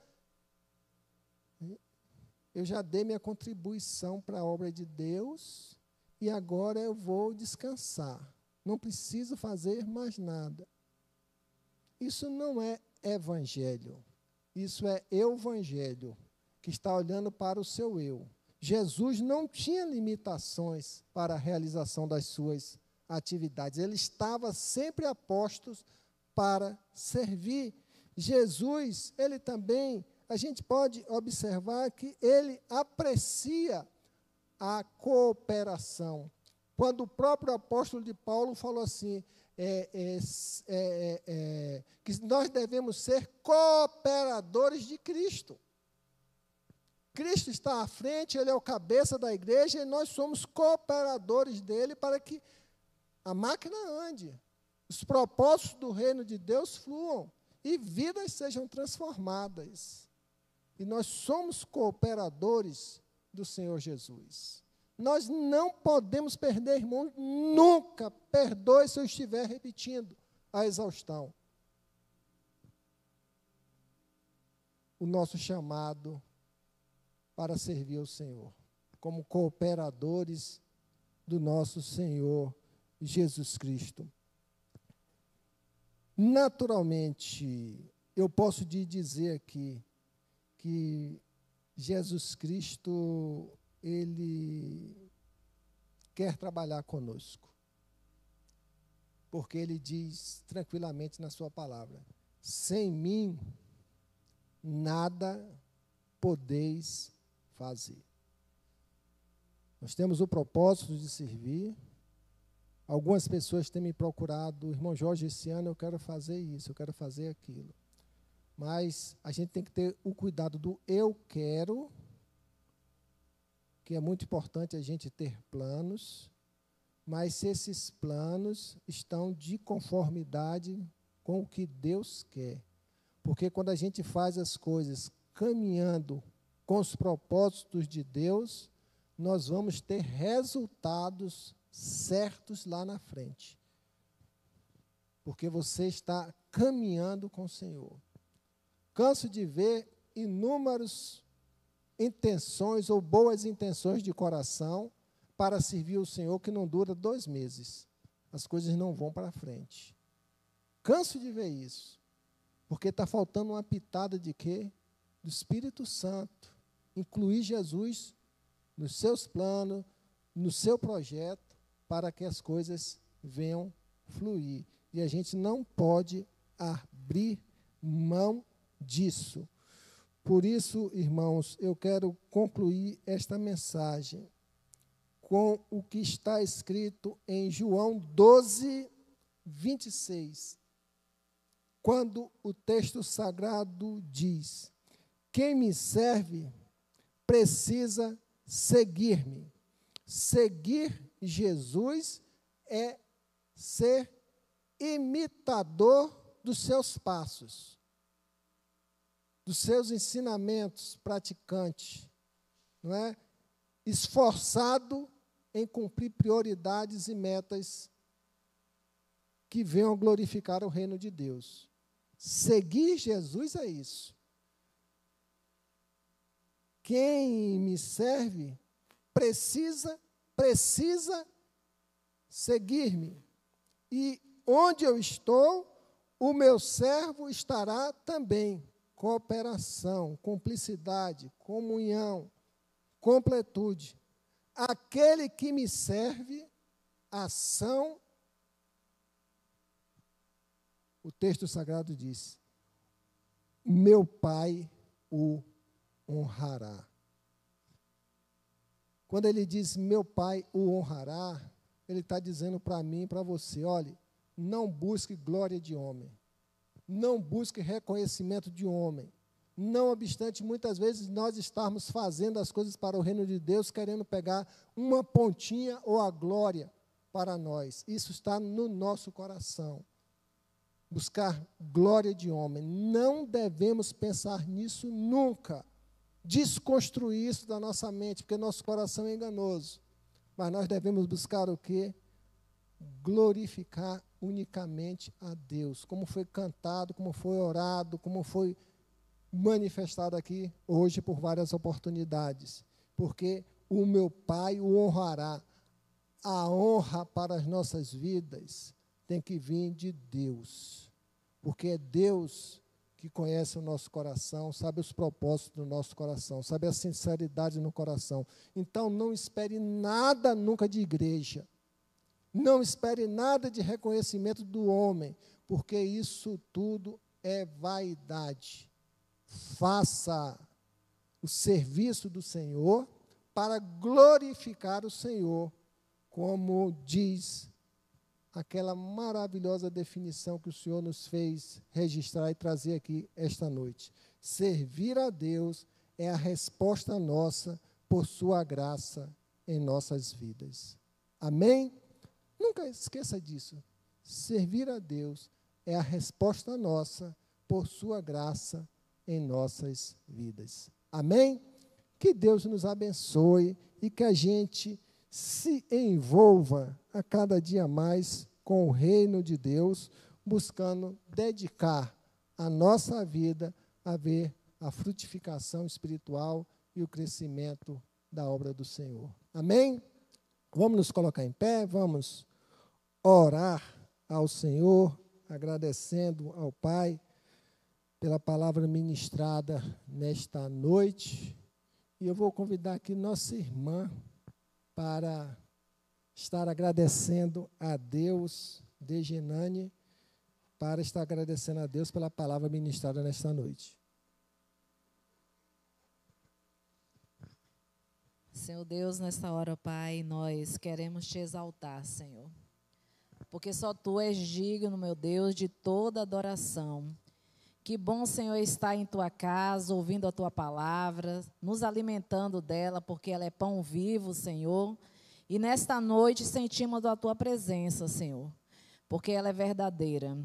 Eu 2.53 2.63
já 2.65 2.81
dei 2.81 3.03
minha 3.03 3.19
contribuição 3.19 4.21
para 4.21 4.39
a 4.39 4.45
obra 4.45 4.71
de 4.71 4.85
Deus 4.85 5.77
e 6.19 6.29
agora 6.29 6.79
eu 6.79 6.93
vou 6.93 7.33
descansar. 7.33 8.21
Não 8.63 8.77
preciso 8.77 9.35
fazer 9.37 9.87
mais 9.87 10.19
nada. 10.19 10.67
Isso 11.99 12.29
não 12.29 12.61
é 12.61 12.79
evangelho. 13.01 14.05
Isso 14.53 14.85
é 14.85 15.03
evangelho, 15.09 16.15
que 16.61 16.69
está 16.69 16.93
olhando 16.93 17.31
para 17.31 17.59
o 17.59 17.63
seu 17.63 17.99
eu. 17.99 18.29
Jesus 18.63 19.19
não 19.19 19.47
tinha 19.47 19.85
limitações 19.85 21.03
para 21.15 21.33
a 21.33 21.37
realização 21.37 22.07
das 22.07 22.27
suas 22.27 22.79
atividades. 23.09 23.79
Ele 23.79 23.95
estava 23.95 24.53
sempre 24.53 25.07
a 25.07 25.15
postos 25.15 25.83
para 26.35 26.77
servir. 26.93 27.73
Jesus, 28.15 29.13
ele 29.17 29.39
também, 29.39 30.05
a 30.29 30.37
gente 30.37 30.61
pode 30.61 31.03
observar 31.09 31.89
que 31.89 32.15
ele 32.21 32.61
aprecia 32.69 33.87
a 34.59 34.83
cooperação. 34.83 36.29
Quando 36.77 37.01
o 37.01 37.07
próprio 37.07 37.55
apóstolo 37.55 38.03
de 38.03 38.13
Paulo 38.13 38.53
falou 38.53 38.83
assim, 38.83 39.23
é, 39.57 39.89
é, 39.91 40.19
é, 40.67 41.21
é, 41.27 41.83
que 42.03 42.23
nós 42.23 42.47
devemos 42.47 42.97
ser 42.97 43.27
cooperadores 43.41 44.85
de 44.85 44.99
Cristo. 44.99 45.59
Cristo 47.13 47.49
está 47.49 47.81
à 47.81 47.87
frente, 47.87 48.37
ele 48.37 48.49
é 48.49 48.53
o 48.53 48.61
cabeça 48.61 49.17
da 49.17 49.33
igreja 49.33 49.81
e 49.81 49.85
nós 49.85 50.09
somos 50.09 50.45
cooperadores 50.45 51.61
dele 51.61 51.95
para 51.95 52.19
que 52.19 52.41
a 53.23 53.33
máquina 53.33 53.77
ande, 54.07 54.33
os 54.89 55.03
propósitos 55.03 55.75
do 55.75 55.91
reino 55.91 56.23
de 56.23 56.37
Deus 56.37 56.77
fluam 56.77 57.31
e 57.63 57.77
vidas 57.77 58.33
sejam 58.33 58.67
transformadas. 58.67 60.09
E 60.79 60.85
nós 60.85 61.05
somos 61.05 61.63
cooperadores 61.63 63.01
do 63.31 63.45
Senhor 63.45 63.79
Jesus. 63.79 64.63
Nós 64.97 65.27
não 65.27 65.71
podemos 65.71 66.35
perder, 66.35 66.77
irmão, 66.77 67.11
nunca. 67.15 68.09
Perdoe 68.09 68.87
se 68.87 68.99
eu 68.99 69.05
estiver 69.05 69.47
repetindo 69.47 70.17
a 70.51 70.65
exaustão. 70.65 71.33
O 74.99 75.05
nosso 75.05 75.37
chamado 75.37 76.21
para 77.35 77.57
servir 77.57 77.97
ao 77.97 78.05
Senhor, 78.05 78.53
como 78.99 79.23
cooperadores 79.23 80.61
do 81.25 81.39
nosso 81.39 81.81
Senhor 81.81 82.53
Jesus 83.01 83.57
Cristo. 83.57 84.09
Naturalmente, 86.15 87.91
eu 88.15 88.29
posso 88.29 88.65
te 88.65 88.85
dizer 88.85 89.35
aqui 89.35 89.83
que 90.57 91.19
Jesus 91.75 92.35
Cristo, 92.35 93.49
ele 93.81 95.09
quer 96.13 96.37
trabalhar 96.37 96.83
conosco. 96.83 97.51
Porque 99.31 99.57
ele 99.57 99.79
diz 99.79 100.43
tranquilamente 100.45 101.21
na 101.21 101.29
sua 101.29 101.49
palavra: 101.49 102.05
sem 102.39 102.91
mim 102.91 103.39
nada 104.61 105.43
podeis 106.19 107.11
fazer. 107.61 108.03
Nós 109.79 109.93
temos 109.93 110.21
o 110.21 110.27
propósito 110.27 110.95
de 110.95 111.09
servir, 111.09 111.75
Algumas 112.91 113.25
pessoas 113.25 113.69
têm 113.69 113.81
me 113.81 113.93
procurado, 113.93 114.69
irmão 114.69 114.93
Jorge, 114.93 115.27
esse 115.27 115.49
ano 115.49 115.69
eu 115.69 115.75
quero 115.75 115.97
fazer 115.97 116.37
isso, 116.37 116.71
eu 116.71 116.75
quero 116.75 116.91
fazer 116.91 117.29
aquilo. 117.29 117.73
Mas 118.57 119.15
a 119.23 119.31
gente 119.31 119.47
tem 119.47 119.63
que 119.63 119.71
ter 119.71 119.97
o 120.03 120.13
cuidado 120.13 120.59
do 120.59 120.77
eu 120.85 121.15
quero, 121.29 121.89
que 123.85 123.95
é 123.95 124.01
muito 124.01 124.25
importante 124.25 124.75
a 124.75 124.81
gente 124.81 125.09
ter 125.09 125.41
planos, 125.49 126.29
mas 127.05 127.35
se 127.35 127.47
esses 127.47 127.89
planos 127.89 128.77
estão 128.85 129.31
de 129.31 129.57
conformidade 129.57 130.85
com 131.23 131.39
o 131.39 131.47
que 131.47 131.65
Deus 131.65 132.25
quer. 132.29 132.61
Porque 133.23 133.49
quando 133.49 133.69
a 133.69 133.75
gente 133.75 134.03
faz 134.03 134.37
as 134.37 134.57
coisas 134.57 135.09
caminhando 135.33 136.21
com 136.71 136.79
os 136.79 136.95
propósitos 136.95 137.85
de 137.85 138.01
Deus, 138.01 138.69
nós 139.17 139.49
vamos 139.49 139.81
ter 139.81 139.99
resultados 139.99 141.53
certos 141.69 142.65
lá 142.65 142.85
na 142.85 142.97
frente. 142.97 143.59
Porque 145.21 145.49
você 145.49 145.87
está 145.87 146.33
caminhando 146.49 147.29
com 147.29 147.43
o 147.43 147.49
Senhor. 147.49 148.01
Canso 148.93 149.27
de 149.27 149.45
ver 149.45 149.85
inúmeras 150.15 151.21
intenções 151.99 152.89
ou 152.89 153.01
boas 153.01 153.43
intenções 153.43 154.01
de 154.01 154.13
coração 154.13 154.89
para 155.35 155.59
servir 155.59 155.97
o 155.97 156.05
Senhor 156.05 156.39
que 156.39 156.51
não 156.51 156.65
dura 156.65 156.95
dois 156.95 157.27
meses. 157.27 157.85
As 158.31 158.47
coisas 158.47 158.77
não 158.77 158.93
vão 158.93 159.11
para 159.11 159.29
frente. 159.29 159.93
Canso 160.81 161.19
de 161.19 161.33
ver 161.33 161.49
isso. 161.49 161.99
Porque 162.65 162.87
está 162.87 163.05
faltando 163.05 163.51
uma 163.51 163.61
pitada 163.61 164.17
de 164.17 164.33
quê? 164.33 164.71
Do 165.21 165.27
Espírito 165.27 165.85
Santo. 165.85 166.50
Incluir 166.95 167.41
Jesus 167.41 168.15
nos 168.77 168.95
seus 168.95 169.27
planos, 169.27 169.85
no 170.35 170.51
seu 170.51 170.77
projeto, 170.77 171.55
para 171.87 172.11
que 172.11 172.25
as 172.25 172.41
coisas 172.41 172.99
venham 173.23 173.71
fluir. 174.07 174.65
E 174.93 175.01
a 175.01 175.07
gente 175.07 175.35
não 175.35 175.63
pode 175.63 176.27
abrir 176.57 177.39
mão 177.81 178.43
disso. 178.79 179.47
Por 180.23 180.45
isso, 180.45 180.91
irmãos, 180.93 181.57
eu 181.59 181.75
quero 181.75 182.15
concluir 182.29 182.99
esta 183.05 183.37
mensagem 183.37 184.29
com 185.21 185.59
o 185.69 185.81
que 185.81 185.99
está 185.99 186.41
escrito 186.41 187.17
em 187.27 187.49
João 187.49 187.97
12, 187.97 188.89
26. 189.45 190.59
Quando 191.81 192.29
o 192.43 192.53
texto 192.53 193.01
sagrado 193.01 194.03
diz: 194.11 194.71
Quem 195.31 195.55
me 195.55 195.73
serve 195.73 196.51
precisa 197.31 198.19
seguir-me. 198.45 199.49
Seguir 200.05 201.09
Jesus 201.21 202.21
é 202.65 202.99
ser 203.55 204.11
imitador 204.77 206.13
dos 206.43 206.59
seus 206.59 206.97
passos, 206.97 207.79
dos 209.45 209.59
seus 209.59 209.91
ensinamentos 209.91 210.97
praticantes, 210.97 212.05
não 212.83 212.93
é? 212.93 213.15
Esforçado 213.85 215.09
em 215.53 215.65
cumprir 215.65 216.09
prioridades 216.09 217.07
e 217.07 217.15
metas 217.15 217.89
que 219.49 219.63
venham 219.63 219.95
glorificar 219.95 220.65
o 220.65 220.67
reino 220.67 220.99
de 220.99 221.09
Deus. 221.09 221.69
Seguir 222.17 222.97
Jesus 222.97 223.55
é 223.55 223.65
isso. 223.65 224.13
Quem 226.91 227.57
me 227.57 227.77
serve 227.77 228.59
precisa 229.13 229.97
precisa 230.35 231.25
seguir-me. 232.27 233.23
E 233.89 234.21
onde 234.45 234.83
eu 234.83 234.99
estou, 234.99 235.65
o 236.19 236.33
meu 236.33 236.59
servo 236.59 237.29
estará 237.29 237.93
também. 237.93 238.69
Cooperação, 238.93 240.17
cumplicidade, 240.21 241.31
comunhão, 241.39 242.29
completude. 242.99 243.97
Aquele 244.53 245.29
que 245.29 245.53
me 245.53 245.69
serve, 245.69 246.45
ação. 247.09 248.01
O 251.01 251.09
texto 251.09 251.47
sagrado 251.47 251.95
diz: 251.95 252.37
Meu 253.63 254.05
Pai 254.05 254.69
o 255.09 255.41
honrará. 256.11 256.87
Quando 259.07 259.25
ele 259.25 259.45
diz, 259.45 259.75
meu 259.75 260.05
pai 260.05 260.45
o 260.53 260.77
honrará, 260.77 261.41
ele 261.87 261.99
está 261.99 262.19
dizendo 262.19 262.59
para 262.59 262.81
mim 262.81 263.03
e 263.03 263.07
para 263.07 263.21
você: 263.21 263.65
olhe, 263.65 263.97
não 264.37 264.67
busque 264.67 265.15
glória 265.15 265.59
de 265.59 265.75
homem, 265.75 266.11
não 266.87 267.19
busque 267.19 267.61
reconhecimento 267.61 268.49
de 268.49 268.65
homem. 268.65 269.11
Não 269.57 269.91
obstante, 269.91 270.43
muitas 270.43 270.77
vezes 270.77 271.07
nós 271.07 271.37
estarmos 271.37 271.91
fazendo 271.91 272.39
as 272.39 272.51
coisas 272.51 272.75
para 272.75 272.97
o 272.97 273.01
reino 273.01 273.27
de 273.27 273.37
Deus, 273.37 273.69
querendo 273.69 274.05
pegar 274.05 274.47
uma 274.75 275.03
pontinha 275.03 275.79
ou 275.83 275.99
a 275.99 276.09
glória 276.09 276.71
para 277.11 277.37
nós. 277.37 277.83
Isso 277.87 278.11
está 278.11 278.39
no 278.39 278.67
nosso 278.69 279.11
coração. 279.11 279.83
Buscar 280.89 281.45
glória 281.59 282.15
de 282.15 282.31
homem. 282.31 282.65
Não 282.65 283.25
devemos 283.25 283.91
pensar 283.91 284.47
nisso 284.47 284.89
nunca. 284.89 285.65
Desconstruir 286.23 287.29
isso 287.29 287.47
da 287.47 287.59
nossa 287.59 287.91
mente, 287.91 288.23
porque 288.23 288.37
nosso 288.37 288.63
coração 288.63 289.07
é 289.07 289.15
enganoso. 289.15 289.79
Mas 290.37 290.51
nós 290.51 290.67
devemos 290.67 291.05
buscar 291.07 291.49
o 291.49 291.57
quê? 291.57 291.93
Glorificar 293.01 294.03
unicamente 294.21 295.13
a 295.19 295.33
Deus, 295.33 295.83
como 295.83 296.05
foi 296.05 296.25
cantado, 296.25 296.93
como 296.93 297.11
foi 297.11 297.37
orado, 297.37 297.97
como 297.97 298.23
foi 298.23 298.55
manifestado 299.31 300.15
aqui 300.15 300.53
hoje 300.67 301.01
por 301.01 301.19
várias 301.19 301.53
oportunidades. 301.53 302.63
Porque 302.95 303.43
o 303.69 303.85
meu 303.85 304.09
Pai 304.09 304.59
o 304.59 304.77
honrará. 304.77 305.41
A 306.23 306.47
honra 306.47 307.03
para 307.03 307.33
as 307.33 307.47
nossas 307.47 307.91
vidas 307.91 308.75
tem 309.07 309.19
que 309.19 309.39
vir 309.39 309.71
de 309.73 309.91
Deus. 309.91 310.91
Porque 311.41 311.69
é 311.69 311.77
Deus 311.79 312.60
que 313.01 313.09
conhece 313.09 313.57
o 313.57 313.63
nosso 313.63 313.89
coração, 313.89 314.53
sabe 314.53 314.79
os 314.79 314.91
propósitos 314.91 315.55
do 315.55 315.65
nosso 315.65 315.95
coração, 315.95 316.43
sabe 316.43 316.67
a 316.67 316.71
sinceridade 316.71 317.59
no 317.59 317.71
coração. 317.71 318.25
Então 318.55 318.91
não 318.91 319.11
espere 319.11 319.59
nada 319.59 320.35
nunca 320.35 320.69
de 320.69 320.81
igreja. 320.81 321.47
Não 322.31 322.61
espere 322.61 323.07
nada 323.07 323.49
de 323.49 323.59
reconhecimento 323.59 324.45
do 324.45 324.65
homem, 324.65 325.17
porque 325.47 325.81
isso 325.81 326.39
tudo 326.53 326.99
é 327.23 327.43
vaidade. 327.43 328.69
Faça 329.57 330.39
o 331.23 331.27
serviço 331.27 332.07
do 332.07 332.21
Senhor 332.21 332.87
para 333.33 333.57
glorificar 333.57 334.85
o 334.85 334.91
Senhor, 334.91 335.51
como 336.07 336.71
diz 336.85 337.50
aquela 338.33 338.73
maravilhosa 338.73 339.69
definição 339.69 340.39
que 340.39 340.49
o 340.49 340.53
Senhor 340.53 340.81
nos 340.81 341.07
fez 341.07 341.61
registrar 341.71 342.31
e 342.31 342.35
trazer 342.35 342.75
aqui 342.75 343.09
esta 343.15 343.49
noite. 343.49 343.91
Servir 344.19 344.97
a 344.97 345.09
Deus 345.09 345.65
é 345.97 346.09
a 346.09 346.15
resposta 346.15 346.97
nossa 346.97 347.59
por 347.89 348.05
Sua 348.05 348.43
graça 348.43 349.13
em 349.47 349.59
nossas 349.59 350.13
vidas. 350.13 350.77
Amém? 351.19 351.73
Nunca 352.39 352.67
esqueça 352.67 353.19
disso. 353.19 353.61
Servir 354.01 354.69
a 354.69 354.79
Deus 354.79 355.29
é 355.65 355.75
a 355.75 355.81
resposta 355.81 356.57
nossa 356.57 357.15
por 357.47 357.67
Sua 357.67 358.01
graça 358.01 358.67
em 359.07 359.19
nossas 359.19 359.95
vidas. 360.07 360.69
Amém? 360.91 361.41
Que 361.99 362.13
Deus 362.13 362.45
nos 362.45 362.65
abençoe 362.65 363.57
e 363.81 363.89
que 363.89 364.03
a 364.03 364.13
gente 364.13 364.79
se 365.11 365.65
envolva 365.69 366.79
a 366.93 367.03
cada 367.03 367.41
dia 367.41 367.67
mais 367.67 368.25
com 368.45 368.69
o 368.69 368.71
reino 368.71 369.21
de 369.21 369.37
Deus, 369.37 369.91
buscando 370.25 370.97
dedicar 371.05 371.93
a 372.37 372.49
nossa 372.49 373.03
vida 373.05 373.53
a 373.83 373.97
ver 373.97 374.33
a 374.57 374.71
frutificação 374.71 375.65
espiritual 375.65 376.47
e 376.73 376.81
o 376.81 376.87
crescimento 376.87 377.81
da 378.09 378.29
obra 378.29 378.53
do 378.53 378.63
Senhor. 378.63 379.13
Amém? 379.33 379.83
Vamos 380.55 380.77
nos 380.77 380.91
colocar 380.91 381.25
em 381.25 381.31
pé, 381.31 381.65
vamos 381.65 382.25
orar 383.03 383.61
ao 384.07 384.29
Senhor, 384.29 384.97
agradecendo 385.27 386.31
ao 386.37 386.53
Pai 386.53 386.99
pela 387.99 388.19
palavra 388.19 388.65
ministrada 388.65 389.61
nesta 389.85 390.47
noite. 390.47 391.37
E 391.99 392.07
eu 392.07 392.15
vou 392.15 392.31
convidar 392.31 392.75
aqui 392.75 392.95
nossa 392.95 393.35
irmã 393.35 393.91
para 394.81 395.37
estar 396.15 396.49
agradecendo 396.49 397.47
a 397.59 397.77
Deus, 397.77 398.63
Degenane, 398.79 399.71
para 400.57 400.81
estar 400.81 401.01
agradecendo 401.01 401.59
a 401.59 401.67
Deus 401.67 401.91
pela 401.91 402.09
palavra 402.09 402.49
ministrada 402.49 403.03
nesta 403.03 403.31
noite. 403.31 403.77
Senhor 408.31 408.65
Deus, 408.65 408.97
nesta 408.97 409.31
hora, 409.31 409.55
Pai, 409.55 410.01
nós 410.01 410.57
queremos 410.57 411.05
te 411.05 411.19
exaltar, 411.19 411.85
Senhor. 411.85 412.31
Porque 413.29 413.53
só 413.53 413.75
tu 413.75 413.99
és 413.99 414.17
digno, 414.17 414.79
meu 414.79 414.95
Deus, 414.95 415.35
de 415.35 415.47
toda 415.47 416.01
adoração. 416.01 416.97
Que 417.63 417.77
bom, 417.77 418.07
Senhor, 418.07 418.37
estar 418.37 418.75
em 418.75 418.87
tua 418.87 419.11
casa, 419.11 419.75
ouvindo 419.75 420.07
a 420.07 420.11
tua 420.11 420.31
palavra, 420.31 421.23
nos 421.39 421.61
alimentando 421.61 422.41
dela, 422.41 422.81
porque 422.81 423.11
ela 423.11 423.23
é 423.23 423.29
pão 423.29 423.61
vivo, 423.61 424.15
Senhor. 424.15 424.75
E 425.29 425.37
nesta 425.37 425.79
noite 425.79 426.25
sentimos 426.25 426.83
a 426.85 426.95
tua 426.95 427.15
presença, 427.15 427.87
Senhor, 427.87 428.31
porque 428.89 429.11
ela 429.11 429.29
é 429.29 429.33
verdadeira. 429.33 430.17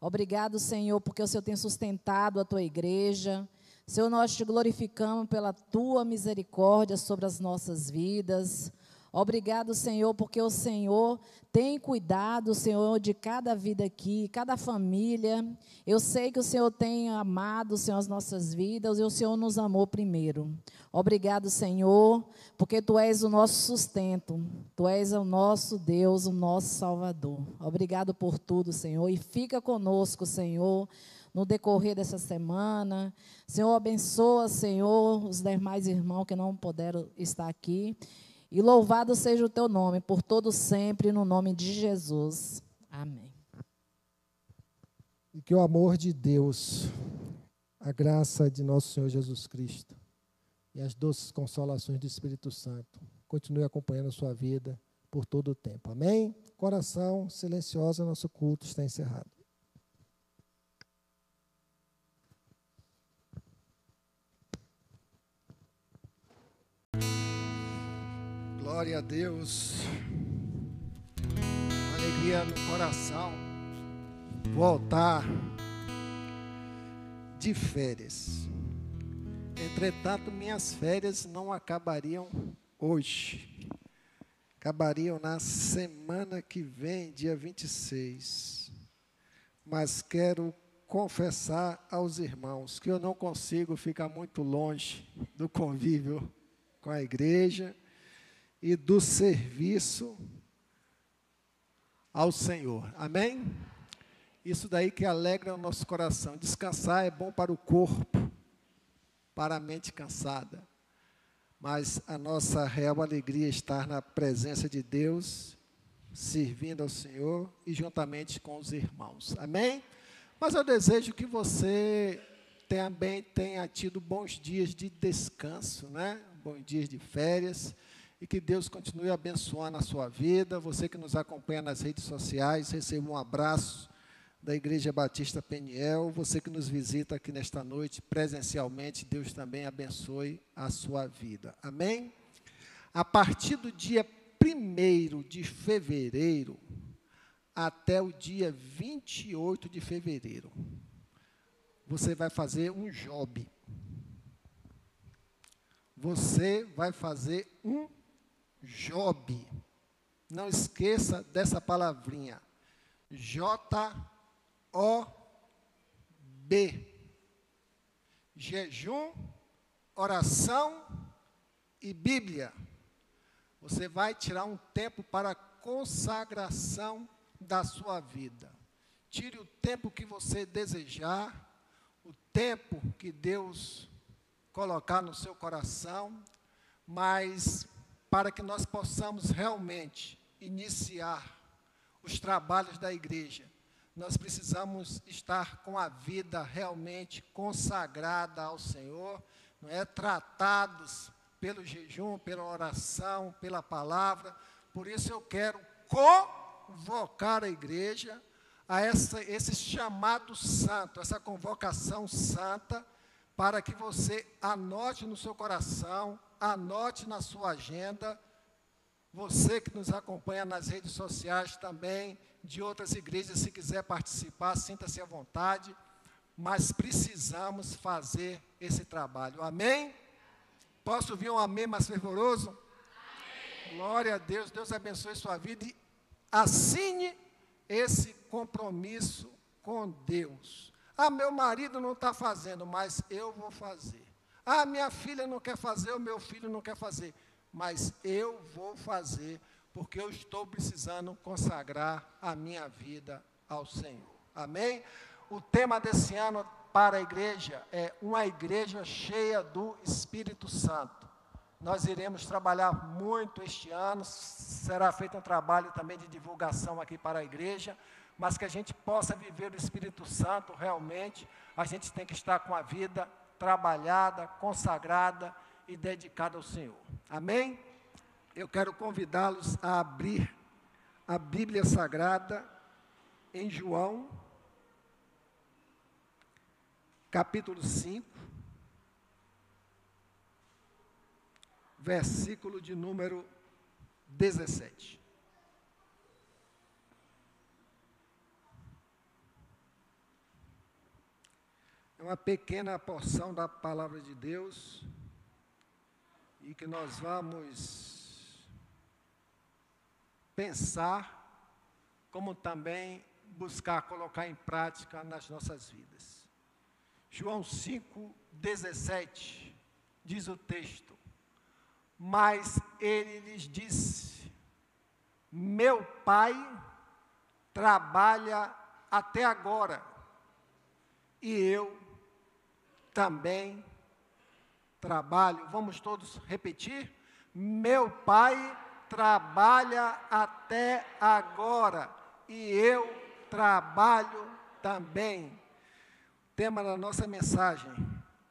Obrigado, 0.00 0.58
Senhor, 0.58 0.98
porque 0.98 1.22
o 1.22 1.26
Senhor 1.26 1.42
tem 1.42 1.56
sustentado 1.56 2.40
a 2.40 2.44
tua 2.44 2.62
igreja. 2.62 3.46
Senhor, 3.86 4.08
nós 4.08 4.34
te 4.34 4.42
glorificamos 4.42 5.28
pela 5.28 5.52
tua 5.52 6.06
misericórdia 6.06 6.96
sobre 6.96 7.26
as 7.26 7.38
nossas 7.38 7.90
vidas. 7.90 8.72
Obrigado, 9.12 9.74
Senhor, 9.74 10.14
porque 10.14 10.40
o 10.40 10.50
Senhor 10.50 11.18
tem 11.50 11.78
cuidado, 11.78 12.54
Senhor, 12.54 13.00
de 13.00 13.14
cada 13.14 13.54
vida 13.54 13.84
aqui, 13.84 14.28
cada 14.28 14.56
família. 14.56 15.44
Eu 15.86 15.98
sei 15.98 16.30
que 16.30 16.38
o 16.38 16.42
Senhor 16.42 16.70
tem 16.70 17.08
amado, 17.08 17.76
Senhor, 17.76 17.96
as 17.96 18.06
nossas 18.06 18.52
vidas 18.52 18.98
e 18.98 19.02
o 19.02 19.10
Senhor 19.10 19.36
nos 19.36 19.58
amou 19.58 19.86
primeiro. 19.86 20.54
Obrigado, 20.92 21.48
Senhor, 21.48 22.22
porque 22.56 22.82
Tu 22.82 22.98
és 22.98 23.22
o 23.22 23.28
nosso 23.28 23.54
sustento, 23.62 24.44
Tu 24.76 24.86
és 24.86 25.12
o 25.12 25.24
nosso 25.24 25.78
Deus, 25.78 26.26
o 26.26 26.32
nosso 26.32 26.68
Salvador. 26.68 27.40
Obrigado 27.58 28.14
por 28.14 28.38
tudo, 28.38 28.72
Senhor, 28.72 29.08
e 29.08 29.16
fica 29.16 29.60
conosco, 29.60 30.26
Senhor 30.26 30.88
no 31.32 31.44
decorrer 31.44 31.94
dessa 31.94 32.18
semana. 32.18 33.14
Senhor, 33.46 33.74
abençoa, 33.74 34.48
Senhor, 34.48 35.24
os 35.24 35.40
demais 35.40 35.86
irmãos 35.86 36.24
que 36.24 36.34
não 36.34 36.56
puderam 36.56 37.06
estar 37.16 37.48
aqui. 37.48 37.96
E 38.50 38.62
louvado 38.62 39.14
seja 39.14 39.44
o 39.44 39.48
teu 39.48 39.68
nome 39.68 40.00
por 40.00 40.22
todo 40.22 40.50
sempre, 40.50 41.12
no 41.12 41.24
nome 41.24 41.54
de 41.54 41.72
Jesus. 41.72 42.62
Amém. 42.90 43.32
E 45.34 45.42
que 45.42 45.54
o 45.54 45.60
amor 45.60 45.96
de 45.96 46.12
Deus, 46.12 46.86
a 47.78 47.92
graça 47.92 48.50
de 48.50 48.62
nosso 48.62 48.92
Senhor 48.92 49.08
Jesus 49.08 49.46
Cristo 49.46 49.94
e 50.74 50.80
as 50.80 50.94
doces 50.94 51.30
consolações 51.30 51.98
do 51.98 52.06
Espírito 52.06 52.50
Santo 52.50 53.00
continue 53.26 53.64
acompanhando 53.64 54.08
a 54.08 54.12
sua 54.12 54.32
vida 54.32 54.80
por 55.10 55.26
todo 55.26 55.50
o 55.50 55.54
tempo. 55.54 55.90
Amém? 55.90 56.34
Coração 56.56 57.28
silencioso, 57.28 58.04
nosso 58.04 58.28
culto 58.28 58.66
está 58.66 58.82
encerrado. 58.82 59.37
Glória 68.70 68.98
a 68.98 69.00
Deus. 69.00 69.76
Alegria 71.94 72.44
no 72.44 72.70
coração. 72.70 73.32
Voltar 74.54 75.24
de 77.38 77.54
férias. 77.54 78.46
Entretanto, 79.56 80.30
minhas 80.30 80.74
férias 80.74 81.24
não 81.24 81.50
acabariam 81.50 82.28
hoje. 82.78 83.58
Acabariam 84.60 85.18
na 85.18 85.40
semana 85.40 86.42
que 86.42 86.60
vem, 86.60 87.10
dia 87.10 87.34
26. 87.34 88.70
Mas 89.64 90.02
quero 90.02 90.54
confessar 90.86 91.88
aos 91.90 92.18
irmãos 92.18 92.78
que 92.78 92.90
eu 92.90 92.98
não 92.98 93.14
consigo 93.14 93.78
ficar 93.78 94.10
muito 94.10 94.42
longe 94.42 95.08
do 95.34 95.48
convívio 95.48 96.30
com 96.82 96.90
a 96.90 97.02
igreja 97.02 97.74
e 98.60 98.76
do 98.76 99.00
serviço 99.00 100.16
ao 102.12 102.32
Senhor. 102.32 102.92
Amém? 102.96 103.44
Isso 104.44 104.68
daí 104.68 104.90
que 104.90 105.04
alegra 105.04 105.54
o 105.54 105.58
nosso 105.58 105.86
coração. 105.86 106.36
Descansar 106.36 107.04
é 107.04 107.10
bom 107.10 107.30
para 107.30 107.52
o 107.52 107.56
corpo, 107.56 108.30
para 109.34 109.56
a 109.56 109.60
mente 109.60 109.92
cansada. 109.92 110.66
Mas 111.60 112.00
a 112.06 112.16
nossa 112.16 112.64
real 112.64 113.02
alegria 113.02 113.46
é 113.46 113.50
estar 113.50 113.86
na 113.86 114.00
presença 114.00 114.68
de 114.68 114.82
Deus, 114.82 115.56
servindo 116.12 116.82
ao 116.82 116.88
Senhor 116.88 117.52
e 117.66 117.72
juntamente 117.72 118.40
com 118.40 118.58
os 118.58 118.72
irmãos. 118.72 119.36
Amém? 119.38 119.82
Mas 120.40 120.54
eu 120.54 120.64
desejo 120.64 121.12
que 121.12 121.26
você 121.26 122.20
também 122.68 123.22
tenha 123.22 123.66
tido 123.66 124.00
bons 124.00 124.32
dias 124.32 124.74
de 124.74 124.88
descanso, 124.88 125.88
né? 125.88 126.20
Bons 126.44 126.64
dias 126.64 126.88
de 126.88 126.98
férias 126.98 127.74
e 128.20 128.26
que 128.26 128.40
Deus 128.40 128.68
continue 128.68 129.10
abençoando 129.10 129.78
a 129.78 129.82
sua 129.82 130.08
vida. 130.08 130.58
Você 130.58 130.88
que 130.88 130.98
nos 130.98 131.14
acompanha 131.14 131.62
nas 131.62 131.80
redes 131.80 132.04
sociais, 132.04 132.70
receba 132.70 133.10
um 133.10 133.16
abraço 133.16 133.88
da 134.42 134.54
Igreja 134.54 134.92
Batista 134.92 135.40
Peniel. 135.40 136.10
Você 136.10 136.40
que 136.40 136.50
nos 136.50 136.68
visita 136.68 137.14
aqui 137.14 137.30
nesta 137.30 137.62
noite 137.62 138.02
presencialmente, 138.02 139.04
Deus 139.04 139.32
também 139.32 139.66
abençoe 139.66 140.40
a 140.54 140.68
sua 140.68 141.06
vida. 141.06 141.54
Amém? 141.62 142.12
A 142.92 143.04
partir 143.04 143.56
do 143.56 143.70
dia 143.70 144.04
1 144.44 145.22
de 145.22 145.44
fevereiro 145.44 146.58
até 147.54 148.00
o 148.00 148.12
dia 148.12 148.50
28 148.50 149.68
de 149.68 149.80
fevereiro, 149.80 150.50
você 151.86 152.14
vai 152.14 152.30
fazer 152.30 152.70
um 152.70 152.90
job. 152.90 153.46
Você 155.96 156.64
vai 156.76 156.92
fazer 156.92 157.60
um 157.64 157.88
job. 158.62 159.46
Não 160.30 160.48
esqueça 160.48 161.22
dessa 161.22 161.60
palavrinha. 161.60 162.40
J-O-B. 163.10 163.58
Jejum, 168.36 169.12
oração 169.94 170.84
e 171.80 171.92
Bíblia. 171.92 172.52
Você 173.60 173.88
vai 173.88 174.14
tirar 174.14 174.44
um 174.44 174.56
tempo 174.72 175.02
para 175.02 175.34
consagração 175.34 177.08
da 177.40 177.64
sua 177.64 178.00
vida. 178.00 178.52
Tire 179.10 179.38
o 179.38 179.46
tempo 179.46 179.90
que 179.90 180.04
você 180.04 180.46
desejar 180.46 181.46
o 182.04 182.12
tempo 182.32 182.80
que 182.98 183.12
Deus 183.12 183.90
colocar 184.52 185.02
no 185.02 185.14
seu 185.14 185.34
coração, 185.34 186.24
mas 186.86 187.66
para 188.10 188.30
que 188.32 188.42
nós 188.42 188.64
possamos 188.64 189.30
realmente 189.30 190.18
iniciar 190.40 191.38
os 192.02 192.18
trabalhos 192.18 192.78
da 192.78 192.92
igreja, 192.92 193.44
nós 193.94 194.16
precisamos 194.16 195.02
estar 195.06 195.58
com 195.62 195.76
a 195.76 195.88
vida 195.88 196.42
realmente 196.42 197.20
consagrada 197.34 198.42
ao 198.42 198.58
Senhor, 198.58 199.22
não 199.60 199.68
é 199.68 199.84
tratados 199.84 201.10
pelo 201.40 201.64
jejum, 201.64 202.18
pela 202.18 202.44
oração, 202.44 203.34
pela 203.40 203.62
palavra. 203.62 204.34
Por 204.72 204.86
isso 204.86 205.12
eu 205.12 205.20
quero 205.20 205.60
convocar 205.88 207.42
a 207.42 207.48
igreja 207.48 208.22
a 208.68 208.80
essa, 208.80 209.22
esse 209.22 209.54
chamado 209.54 210.36
santo, 210.36 211.00
essa 211.00 211.18
convocação 211.18 212.06
santa, 212.06 212.86
para 213.38 213.62
que 213.62 213.72
você 213.72 214.26
anote 214.42 215.06
no 215.06 215.16
seu 215.16 215.32
coração, 215.32 216.18
anote 216.40 217.08
na 217.08 217.20
sua 217.20 217.50
agenda. 217.50 218.20
Você 219.12 219.60
que 219.60 219.72
nos 219.76 219.90
acompanha 219.90 220.44
nas 220.44 220.66
redes 220.66 220.90
sociais 220.90 221.56
também, 221.56 222.18
de 222.42 222.60
outras 222.60 222.94
igrejas, 222.94 223.38
se 223.38 223.52
quiser 223.52 223.84
participar, 223.84 224.56
sinta-se 224.56 225.00
à 225.00 225.04
vontade, 225.04 225.72
mas 226.36 226.72
precisamos 226.72 227.76
fazer 227.76 228.42
esse 228.60 228.84
trabalho. 228.84 229.40
Amém? 229.40 229.94
Posso 230.84 231.12
ouvir 231.12 231.30
um 231.30 231.38
amém 231.38 231.68
mais 231.68 231.86
fervoroso? 231.86 232.48
Amém. 232.48 233.76
Glória 233.76 234.16
a 234.16 234.18
Deus, 234.18 234.50
Deus 234.50 234.72
abençoe 234.72 235.14
sua 235.14 235.38
vida 235.38 235.64
e 235.64 235.76
assine 236.32 237.16
esse 237.68 238.14
compromisso 238.28 239.30
com 239.62 239.88
Deus. 239.88 240.72
Ah, 241.00 241.10
meu 241.10 241.30
marido 241.30 241.78
não 241.78 241.92
está 241.92 242.12
fazendo, 242.12 242.66
mas 242.66 243.00
eu 243.08 243.30
vou 243.32 243.52
fazer. 243.52 244.04
Ah, 244.44 244.66
minha 244.66 244.90
filha 244.90 245.28
não 245.28 245.38
quer 245.38 245.56
fazer, 245.56 245.92
o 245.92 246.00
meu 246.00 246.18
filho 246.18 246.48
não 246.48 246.60
quer 246.60 246.74
fazer, 246.74 247.14
mas 247.52 247.94
eu 248.02 248.42
vou 248.52 248.76
fazer, 248.76 249.40
porque 249.72 250.00
eu 250.00 250.10
estou 250.10 250.44
precisando 250.44 251.16
consagrar 251.22 252.04
a 252.20 252.34
minha 252.34 252.66
vida 252.66 253.24
ao 253.48 253.64
Senhor. 253.64 254.10
Amém? 254.34 254.82
O 255.30 255.40
tema 255.40 255.78
desse 255.78 256.16
ano 256.16 256.44
para 256.72 256.96
a 256.96 257.00
igreja 257.00 257.64
é 257.70 257.94
uma 258.02 258.26
igreja 258.26 258.84
cheia 258.84 259.40
do 259.40 259.76
Espírito 259.84 260.48
Santo. 260.48 261.08
Nós 261.60 261.84
iremos 261.84 262.26
trabalhar 262.26 262.72
muito 262.72 263.40
este 263.40 263.70
ano, 263.70 264.04
será 264.04 264.90
feito 264.90 265.16
um 265.16 265.20
trabalho 265.20 265.70
também 265.72 265.96
de 265.96 266.08
divulgação 266.08 266.80
aqui 266.80 266.98
para 266.98 267.20
a 267.20 267.24
igreja, 267.24 267.78
mas 268.18 268.36
que 268.36 268.44
a 268.44 268.48
gente 268.48 268.74
possa 268.74 269.14
viver 269.14 269.52
o 269.52 269.56
Espírito 269.56 270.04
Santo 270.04 270.52
realmente, 270.52 271.28
a 271.56 271.64
gente 271.64 271.92
tem 271.92 272.04
que 272.04 272.12
estar 272.12 272.40
com 272.40 272.54
a 272.54 272.62
vida 272.62 273.08
trabalhada, 273.38 274.26
consagrada 274.26 275.34
e 275.68 275.76
dedicada 275.76 276.36
ao 276.36 276.42
Senhor. 276.42 276.76
Amém? 277.08 277.58
Eu 278.34 278.48
quero 278.48 278.72
convidá-los 278.72 279.56
a 279.62 279.78
abrir 279.80 280.34
a 281.06 281.16
Bíblia 281.18 281.64
Sagrada 281.64 282.44
em 283.32 283.48
João, 283.48 284.08
capítulo 287.10 287.62
5. 287.62 288.18
versículo 291.88 292.60
de 292.60 292.76
número 292.76 293.26
17. 294.08 295.00
É 301.97 301.97
uma 302.08 302.16
pequena 302.16 302.78
porção 302.78 303.34
da 303.34 303.46
palavra 303.46 304.00
de 304.00 304.14
Deus 304.14 304.82
e 306.40 306.54
que 306.54 306.66
nós 306.66 306.98
vamos 307.00 308.48
pensar, 310.34 311.46
como 312.10 312.34
também 312.34 313.04
buscar 313.36 313.82
colocar 313.82 314.26
em 314.26 314.34
prática 314.34 315.04
nas 315.04 315.28
nossas 315.28 315.68
vidas. 315.68 316.26
João 317.10 317.44
5, 317.44 318.14
17, 318.32 319.54
diz 320.02 320.28
o 320.28 320.36
texto: 320.38 320.98
mas 321.98 322.58
ele 322.80 323.20
lhes 323.20 323.42
disse: 323.42 324.32
Meu 325.30 325.84
pai 325.84 326.34
trabalha 327.52 328.50
até 328.90 329.26
agora, 329.26 329.84
e 331.20 331.34
eu 331.34 331.87
também 332.98 333.64
trabalho. 334.80 335.46
Vamos 335.52 335.78
todos 335.78 336.16
repetir? 336.26 336.92
Meu 337.32 337.88
pai 337.88 338.34
trabalha 338.88 339.90
até 340.10 340.84
agora, 341.00 341.88
e 342.28 342.50
eu 342.50 342.84
trabalho 343.30 344.28
também. 344.60 345.40
Tema 346.34 346.64
da 346.64 346.76
nossa 346.76 347.06
mensagem: 347.06 347.72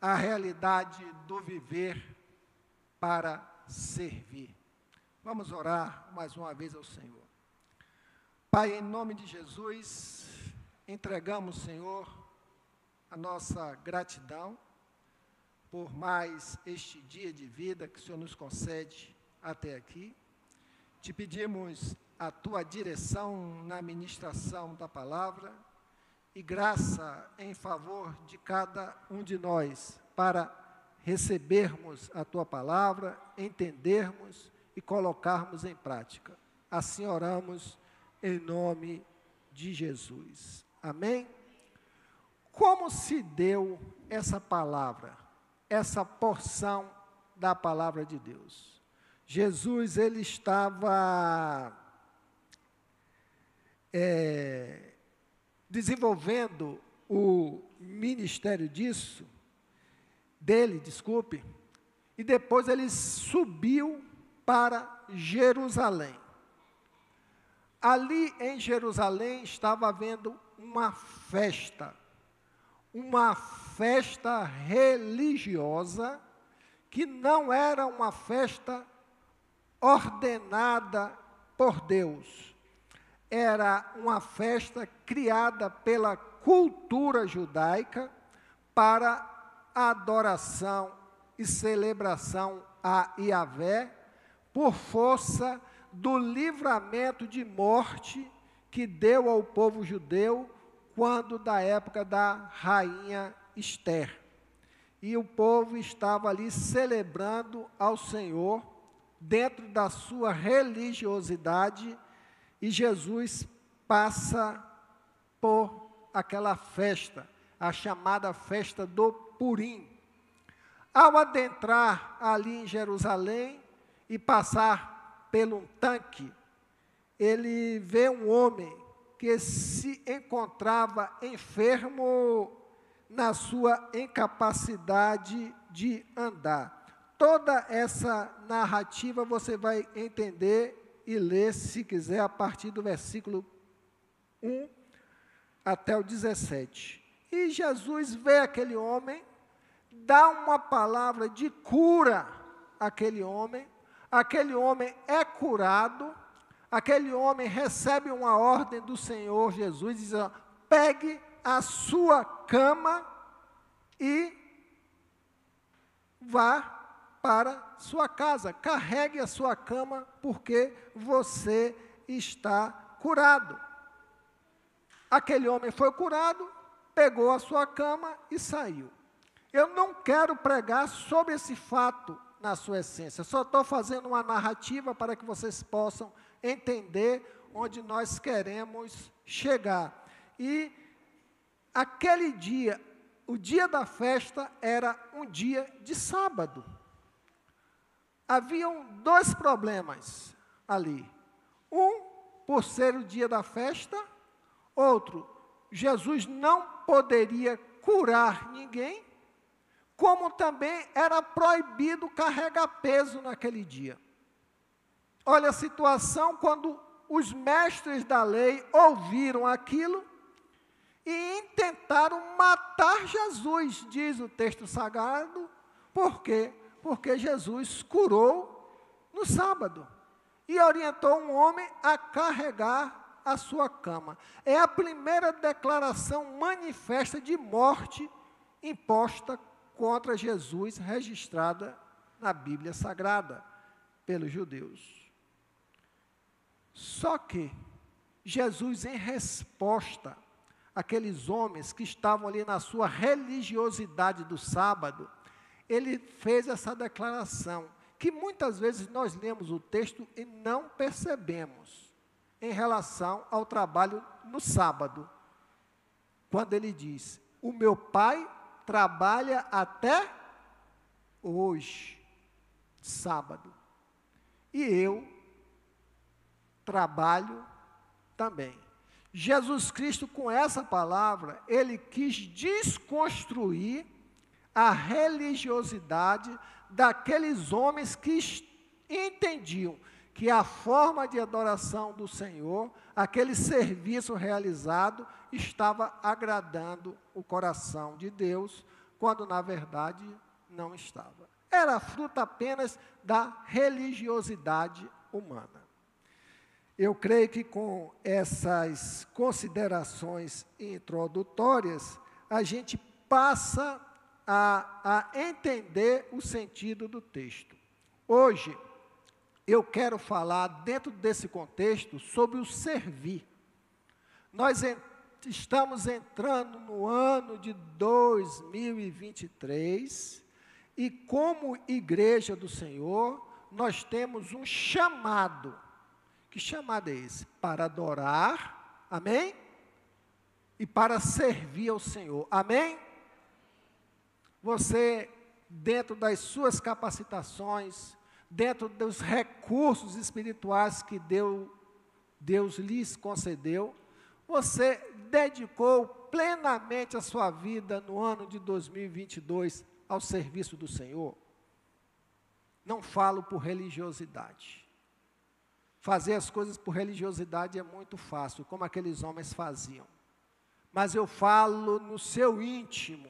a 0.01 0.15
realidade 0.15 1.01
do 1.25 1.39
viver 1.39 2.17
para 2.99 3.41
servir. 3.69 4.53
Vamos 5.23 5.53
orar 5.53 6.09
mais 6.11 6.35
uma 6.35 6.53
vez 6.53 6.75
ao 6.75 6.83
Senhor. 6.83 7.23
Pai, 8.51 8.77
em 8.77 8.81
nome 8.81 9.13
de 9.13 9.25
Jesus, 9.25 10.27
entregamos, 10.85 11.61
Senhor, 11.61 12.26
a 13.09 13.15
nossa 13.15 13.75
gratidão 13.75 14.57
por 15.69 15.91
mais 15.93 16.57
este 16.65 17.01
dia 17.01 17.31
de 17.31 17.45
vida 17.45 17.87
que 17.87 17.99
o 17.99 18.01
Senhor 18.01 18.17
nos 18.17 18.35
concede 18.35 19.15
até 19.41 19.75
aqui. 19.75 20.15
Te 21.01 21.13
pedimos 21.13 21.95
a 22.19 22.31
tua 22.31 22.63
direção 22.63 23.63
na 23.63 23.81
ministração 23.81 24.75
da 24.75 24.87
palavra 24.87 25.53
e 26.33 26.41
graça 26.41 27.29
em 27.37 27.53
favor 27.53 28.15
de 28.25 28.37
cada 28.37 28.95
um 29.09 29.23
de 29.23 29.37
nós 29.37 29.99
para 30.15 30.51
recebermos 31.03 32.09
a 32.13 32.25
tua 32.25 32.45
palavra, 32.45 33.17
entendermos 33.37 34.51
e 34.75 34.81
colocarmos 34.81 35.63
em 35.63 35.75
prática. 35.75 36.37
Assim 36.69 37.05
oramos 37.05 37.77
em 38.21 38.39
nome 38.39 39.05
de 39.51 39.73
Jesus. 39.73 40.65
Amém? 40.81 41.36
Como 42.57 42.89
se 42.89 43.21
deu 43.21 43.79
essa 44.09 44.41
palavra, 44.41 45.15
essa 45.69 46.03
porção 46.03 46.89
da 47.35 47.53
palavra 47.53 48.03
de 48.03 48.17
Deus? 48.17 48.81
Jesus, 49.27 49.95
ele 49.95 50.21
estava 50.21 51.71
é, 53.93 54.93
desenvolvendo 55.69 56.81
o 57.07 57.61
ministério 57.79 58.67
disso 58.67 59.23
dele, 60.41 60.79
desculpe, 60.79 61.45
e 62.17 62.23
depois 62.23 62.67
ele 62.67 62.89
subiu 62.89 64.03
para 64.43 65.05
Jerusalém. 65.09 66.17
Ali 67.79 68.33
em 68.39 68.59
Jerusalém 68.59 69.43
estava 69.43 69.89
havendo 69.89 70.39
uma 70.57 70.91
festa, 70.91 71.95
uma 72.97 73.35
festa 73.35 74.43
religiosa, 74.43 76.19
que 76.89 77.05
não 77.05 77.53
era 77.53 77.85
uma 77.85 78.11
festa 78.11 78.83
ordenada 79.79 81.11
por 81.55 81.81
Deus. 81.81 82.55
Era 83.29 83.93
uma 83.97 84.19
festa 84.19 84.87
criada 85.05 85.69
pela 85.69 86.17
cultura 86.17 87.27
judaica 87.27 88.09
para 88.73 89.29
adoração 89.75 90.91
e 91.37 91.45
celebração 91.45 92.63
a 92.83 93.13
Yahvé, 93.19 93.93
por 94.51 94.73
força 94.73 95.61
do 95.91 96.17
livramento 96.17 97.27
de 97.27 97.45
morte 97.45 98.31
que 98.71 98.87
deu 98.87 99.29
ao 99.29 99.43
povo 99.43 99.83
judeu 99.83 100.49
quando 100.97 101.37
da 101.37 101.61
época 101.61 102.03
da 102.03 102.49
rainha 102.55 103.31
Esther. 103.55 104.19
E 104.99 105.15
o 105.15 105.23
povo 105.23 105.77
estava 105.77 106.27
ali 106.27 106.49
celebrando 106.49 107.69
ao 107.77 107.95
Senhor 107.95 108.63
dentro 109.19 109.67
da 109.67 109.91
sua 109.91 110.33
religiosidade 110.33 111.95
e 112.59 112.71
Jesus 112.71 113.47
passa 113.87 114.59
por 115.39 116.09
aquela 116.11 116.55
festa, 116.55 117.29
a 117.59 117.71
chamada 117.71 118.33
festa 118.33 118.83
do 118.83 119.13
Purim. 119.13 119.87
Ao 120.91 121.15
adentrar 121.15 122.17
ali 122.19 122.63
em 122.63 122.65
Jerusalém 122.65 123.61
e 124.09 124.17
passar 124.17 125.27
pelo 125.29 125.61
tanque, 125.79 126.33
ele 127.19 127.77
vê 127.77 128.09
um 128.09 128.27
homem 128.27 128.86
que 129.17 129.37
se 129.39 130.01
encontrava 130.07 131.11
enfermo 131.21 132.51
na 133.09 133.33
sua 133.33 133.89
incapacidade 133.93 135.53
de 135.71 136.05
andar. 136.15 137.13
Toda 137.17 137.65
essa 137.69 138.31
narrativa 138.47 139.25
você 139.25 139.57
vai 139.57 139.87
entender 139.95 141.01
e 141.05 141.17
ler, 141.17 141.53
se 141.53 141.83
quiser, 141.83 142.19
a 142.19 142.29
partir 142.29 142.69
do 142.69 142.83
versículo 142.83 143.45
1 144.43 144.69
até 145.63 145.97
o 145.97 146.03
17. 146.03 147.03
E 147.31 147.49
Jesus 147.49 148.13
vê 148.13 148.39
aquele 148.39 148.75
homem, 148.75 149.23
dá 149.91 150.29
uma 150.29 150.59
palavra 150.59 151.27
de 151.27 151.49
cura 151.49 152.27
àquele 152.79 153.23
homem, 153.23 153.67
aquele 154.11 154.53
homem 154.53 154.93
é 155.07 155.25
curado, 155.25 156.13
aquele 156.71 157.13
homem 157.13 157.47
recebe 157.47 158.11
uma 158.11 158.37
ordem 158.37 158.81
do 158.81 158.97
Senhor 158.97 159.51
Jesus, 159.51 159.99
diz: 159.99 160.11
pegue 160.69 161.19
a 161.43 161.61
sua 161.61 162.25
cama 162.25 163.05
e 163.99 164.35
vá 166.19 166.77
para 167.21 167.75
sua 167.77 168.07
casa. 168.07 168.53
Carregue 168.53 169.19
a 169.19 169.27
sua 169.27 169.55
cama, 169.55 170.07
porque 170.21 170.73
você 170.95 171.75
está 172.07 172.71
curado. 172.99 173.59
Aquele 175.09 175.47
homem 175.47 175.71
foi 175.71 175.91
curado, 175.91 176.49
pegou 176.93 177.31
a 177.31 177.39
sua 177.39 177.65
cama 177.65 178.17
e 178.29 178.37
saiu. 178.37 178.89
Eu 179.53 179.67
não 179.69 179.93
quero 179.93 180.35
pregar 180.35 180.87
sobre 180.89 181.33
esse 181.33 181.55
fato 181.55 182.19
na 182.39 182.55
sua 182.55 182.79
essência, 182.79 183.23
só 183.23 183.41
estou 183.41 183.63
fazendo 183.63 184.09
uma 184.09 184.21
narrativa 184.21 184.93
para 184.93 185.15
que 185.15 185.25
vocês 185.25 185.63
possam 185.63 186.13
entender 186.41 187.49
onde 187.53 187.81
nós 187.81 188.19
queremos 188.19 189.11
chegar. 189.25 190.07
E 190.37 190.71
aquele 191.73 192.31
dia, 192.33 192.79
o 193.25 193.37
dia 193.37 193.67
da 193.67 193.85
festa 193.85 194.51
era 194.61 194.97
um 195.13 195.25
dia 195.25 195.71
de 195.81 195.95
sábado. 195.95 196.63
Haviam 198.27 198.85
dois 199.03 199.33
problemas 199.33 200.35
ali. 200.67 201.09
Um, 201.71 202.01
por 202.45 202.63
ser 202.63 202.95
o 202.95 203.03
dia 203.03 203.27
da 203.27 203.43
festa, 203.43 203.97
outro, 204.75 205.27
Jesus 205.71 206.25
não 206.25 206.61
poderia 206.85 207.57
curar 207.81 208.51
ninguém, 208.51 209.03
como 209.95 210.29
também 210.31 210.87
era 210.93 211.21
proibido 211.21 212.09
carregar 212.09 212.67
peso 212.81 213.21
naquele 213.21 213.65
dia. 213.65 213.99
Olha 215.29 215.49
a 215.49 215.53
situação 215.53 216.37
quando 216.37 216.79
os 217.09 217.33
mestres 217.33 218.05
da 218.05 218.23
lei 218.23 218.65
ouviram 218.71 219.45
aquilo 219.45 220.01
e 221.05 221.39
intentaram 221.39 222.37
matar 222.37 223.05
Jesus, 223.05 223.85
diz 223.89 224.21
o 224.21 224.29
texto 224.29 224.65
sagrado. 224.65 225.49
Por 225.93 226.21
quê? 226.21 226.53
Porque 226.81 227.17
Jesus 227.17 227.83
curou 227.83 229.09
no 229.13 229.25
sábado 229.25 229.85
e 230.47 230.57
orientou 230.61 231.19
um 231.19 231.35
homem 231.35 231.69
a 231.83 231.97
carregar 231.97 233.19
a 233.25 233.35
sua 233.35 233.67
cama. 233.67 234.17
É 234.45 234.57
a 234.57 234.65
primeira 234.65 235.33
declaração 235.33 236.37
manifesta 236.37 237.19
de 237.19 237.35
morte 237.35 238.09
imposta 238.63 239.37
contra 239.75 240.15
Jesus, 240.15 240.77
registrada 240.77 241.77
na 242.17 242.31
Bíblia 242.31 242.71
Sagrada 242.71 243.43
pelos 244.05 244.31
judeus. 244.31 245.06
Só 246.77 247.17
que 247.17 247.51
Jesus, 248.23 248.85
em 248.85 248.95
resposta 248.95 250.15
àqueles 250.75 251.27
homens 251.27 251.73
que 251.73 251.81
estavam 251.81 252.27
ali 252.27 252.45
na 252.45 252.59
sua 252.59 252.85
religiosidade 252.85 254.23
do 254.25 254.37
sábado, 254.37 255.09
ele 255.67 255.97
fez 255.97 256.47
essa 256.47 256.75
declaração, 256.75 257.67
que 257.97 258.11
muitas 258.11 258.59
vezes 258.59 258.87
nós 258.89 259.15
lemos 259.15 259.49
o 259.49 259.59
texto 259.59 260.07
e 260.15 260.23
não 260.23 260.69
percebemos, 260.69 261.91
em 262.39 262.51
relação 262.51 263.25
ao 263.31 263.43
trabalho 263.43 264.05
no 264.25 264.39
sábado. 264.39 265.09
Quando 266.29 266.53
ele 266.53 266.71
diz: 266.71 267.19
O 267.41 267.51
meu 267.51 267.75
pai 267.75 268.29
trabalha 268.67 269.39
até 269.51 270.07
hoje, 271.23 271.99
sábado, 272.79 273.51
e 274.53 274.61
eu 274.61 275.16
trabalho 276.67 277.45
também. 278.17 278.59
Jesus 279.13 279.71
Cristo, 279.71 280.05
com 280.05 280.29
essa 280.29 280.61
palavra, 280.61 281.41
ele 281.47 281.77
quis 281.77 282.17
desconstruir 282.17 283.85
a 284.53 284.71
religiosidade 284.71 286.37
daqueles 286.69 287.53
homens 287.53 287.95
que 287.95 288.19
entendiam 288.89 289.79
que 290.13 290.29
a 290.29 290.43
forma 290.43 291.07
de 291.07 291.19
adoração 291.19 291.93
do 291.93 292.07
Senhor, 292.07 292.69
aquele 292.93 293.33
serviço 293.33 294.13
realizado, 294.13 295.07
estava 295.31 295.93
agradando 296.03 296.97
o 297.13 297.23
coração 297.23 297.95
de 297.95 298.09
Deus, 298.09 298.65
quando 298.99 299.25
na 299.25 299.41
verdade 299.41 300.05
não 300.49 300.75
estava. 300.75 301.29
Era 301.49 301.79
fruto 301.79 302.19
apenas 302.19 302.77
da 303.03 303.41
religiosidade 303.45 304.89
humana. 305.13 305.66
Eu 306.77 306.93
creio 306.93 307.27
que 307.27 307.43
com 307.43 307.91
essas 308.03 309.07
considerações 309.13 310.45
introdutórias, 310.59 311.99
a 312.29 312.43
gente 312.43 312.77
passa 313.09 313.81
a, 314.27 314.79
a 314.83 315.09
entender 315.19 316.07
o 316.11 316.21
sentido 316.21 316.87
do 316.87 317.01
texto. 317.01 317.57
Hoje, 318.07 318.55
eu 319.47 319.63
quero 319.63 319.97
falar, 319.97 320.47
dentro 320.63 320.91
desse 320.91 321.27
contexto, 321.27 321.97
sobre 321.97 322.39
o 322.39 322.45
servir. 322.45 323.25
Nós 324.31 324.61
en 324.61 324.77
estamos 325.25 325.87
entrando 325.87 326.59
no 326.59 326.85
ano 326.85 327.39
de 327.39 327.53
2023 327.77 330.23
e, 330.77 330.91
como 330.91 331.57
igreja 331.67 332.35
do 332.35 332.47
Senhor, 332.47 333.27
nós 333.51 333.83
temos 333.83 334.31
um 334.31 334.45
chamado 334.45 335.57
que 336.37 336.41
chamado 336.41 336.87
é 336.89 336.93
esse? 336.93 337.25
Para 337.41 337.65
adorar, 337.65 338.85
amém? 338.91 339.33
E 340.59 340.67
para 340.67 340.99
servir 340.99 341.69
ao 341.69 341.79
Senhor, 341.79 342.27
amém? 342.29 342.77
Você, 344.43 345.09
dentro 345.49 345.95
das 345.95 346.19
suas 346.19 346.59
capacitações, 346.59 347.97
dentro 348.29 348.69
dos 348.69 349.01
recursos 349.01 349.95
espirituais 349.95 350.83
que 350.83 350.99
Deus, 350.99 351.49
Deus 352.19 352.59
lhes 352.59 352.95
concedeu, 352.95 353.75
você 354.27 354.77
dedicou 355.09 355.87
plenamente 355.87 356.95
a 356.95 357.01
sua 357.01 357.31
vida 357.31 357.81
no 357.81 357.97
ano 357.97 358.27
de 358.27 358.37
2022 358.37 359.65
ao 359.89 359.99
serviço 359.99 360.55
do 360.55 360.67
Senhor? 360.67 361.17
Não 362.63 362.79
falo 362.83 363.23
por 363.23 363.39
religiosidade. 363.39 364.66
Fazer 365.87 366.15
as 366.15 366.29
coisas 366.29 366.57
por 366.57 366.71
religiosidade 366.71 367.57
é 367.57 367.63
muito 367.63 367.95
fácil, 367.95 368.43
como 368.43 368.65
aqueles 368.65 369.03
homens 369.03 369.31
faziam. 369.31 369.87
Mas 370.73 370.93
eu 370.93 371.07
falo 371.07 371.79
no 371.79 371.97
seu 371.97 372.41
íntimo, 372.41 373.09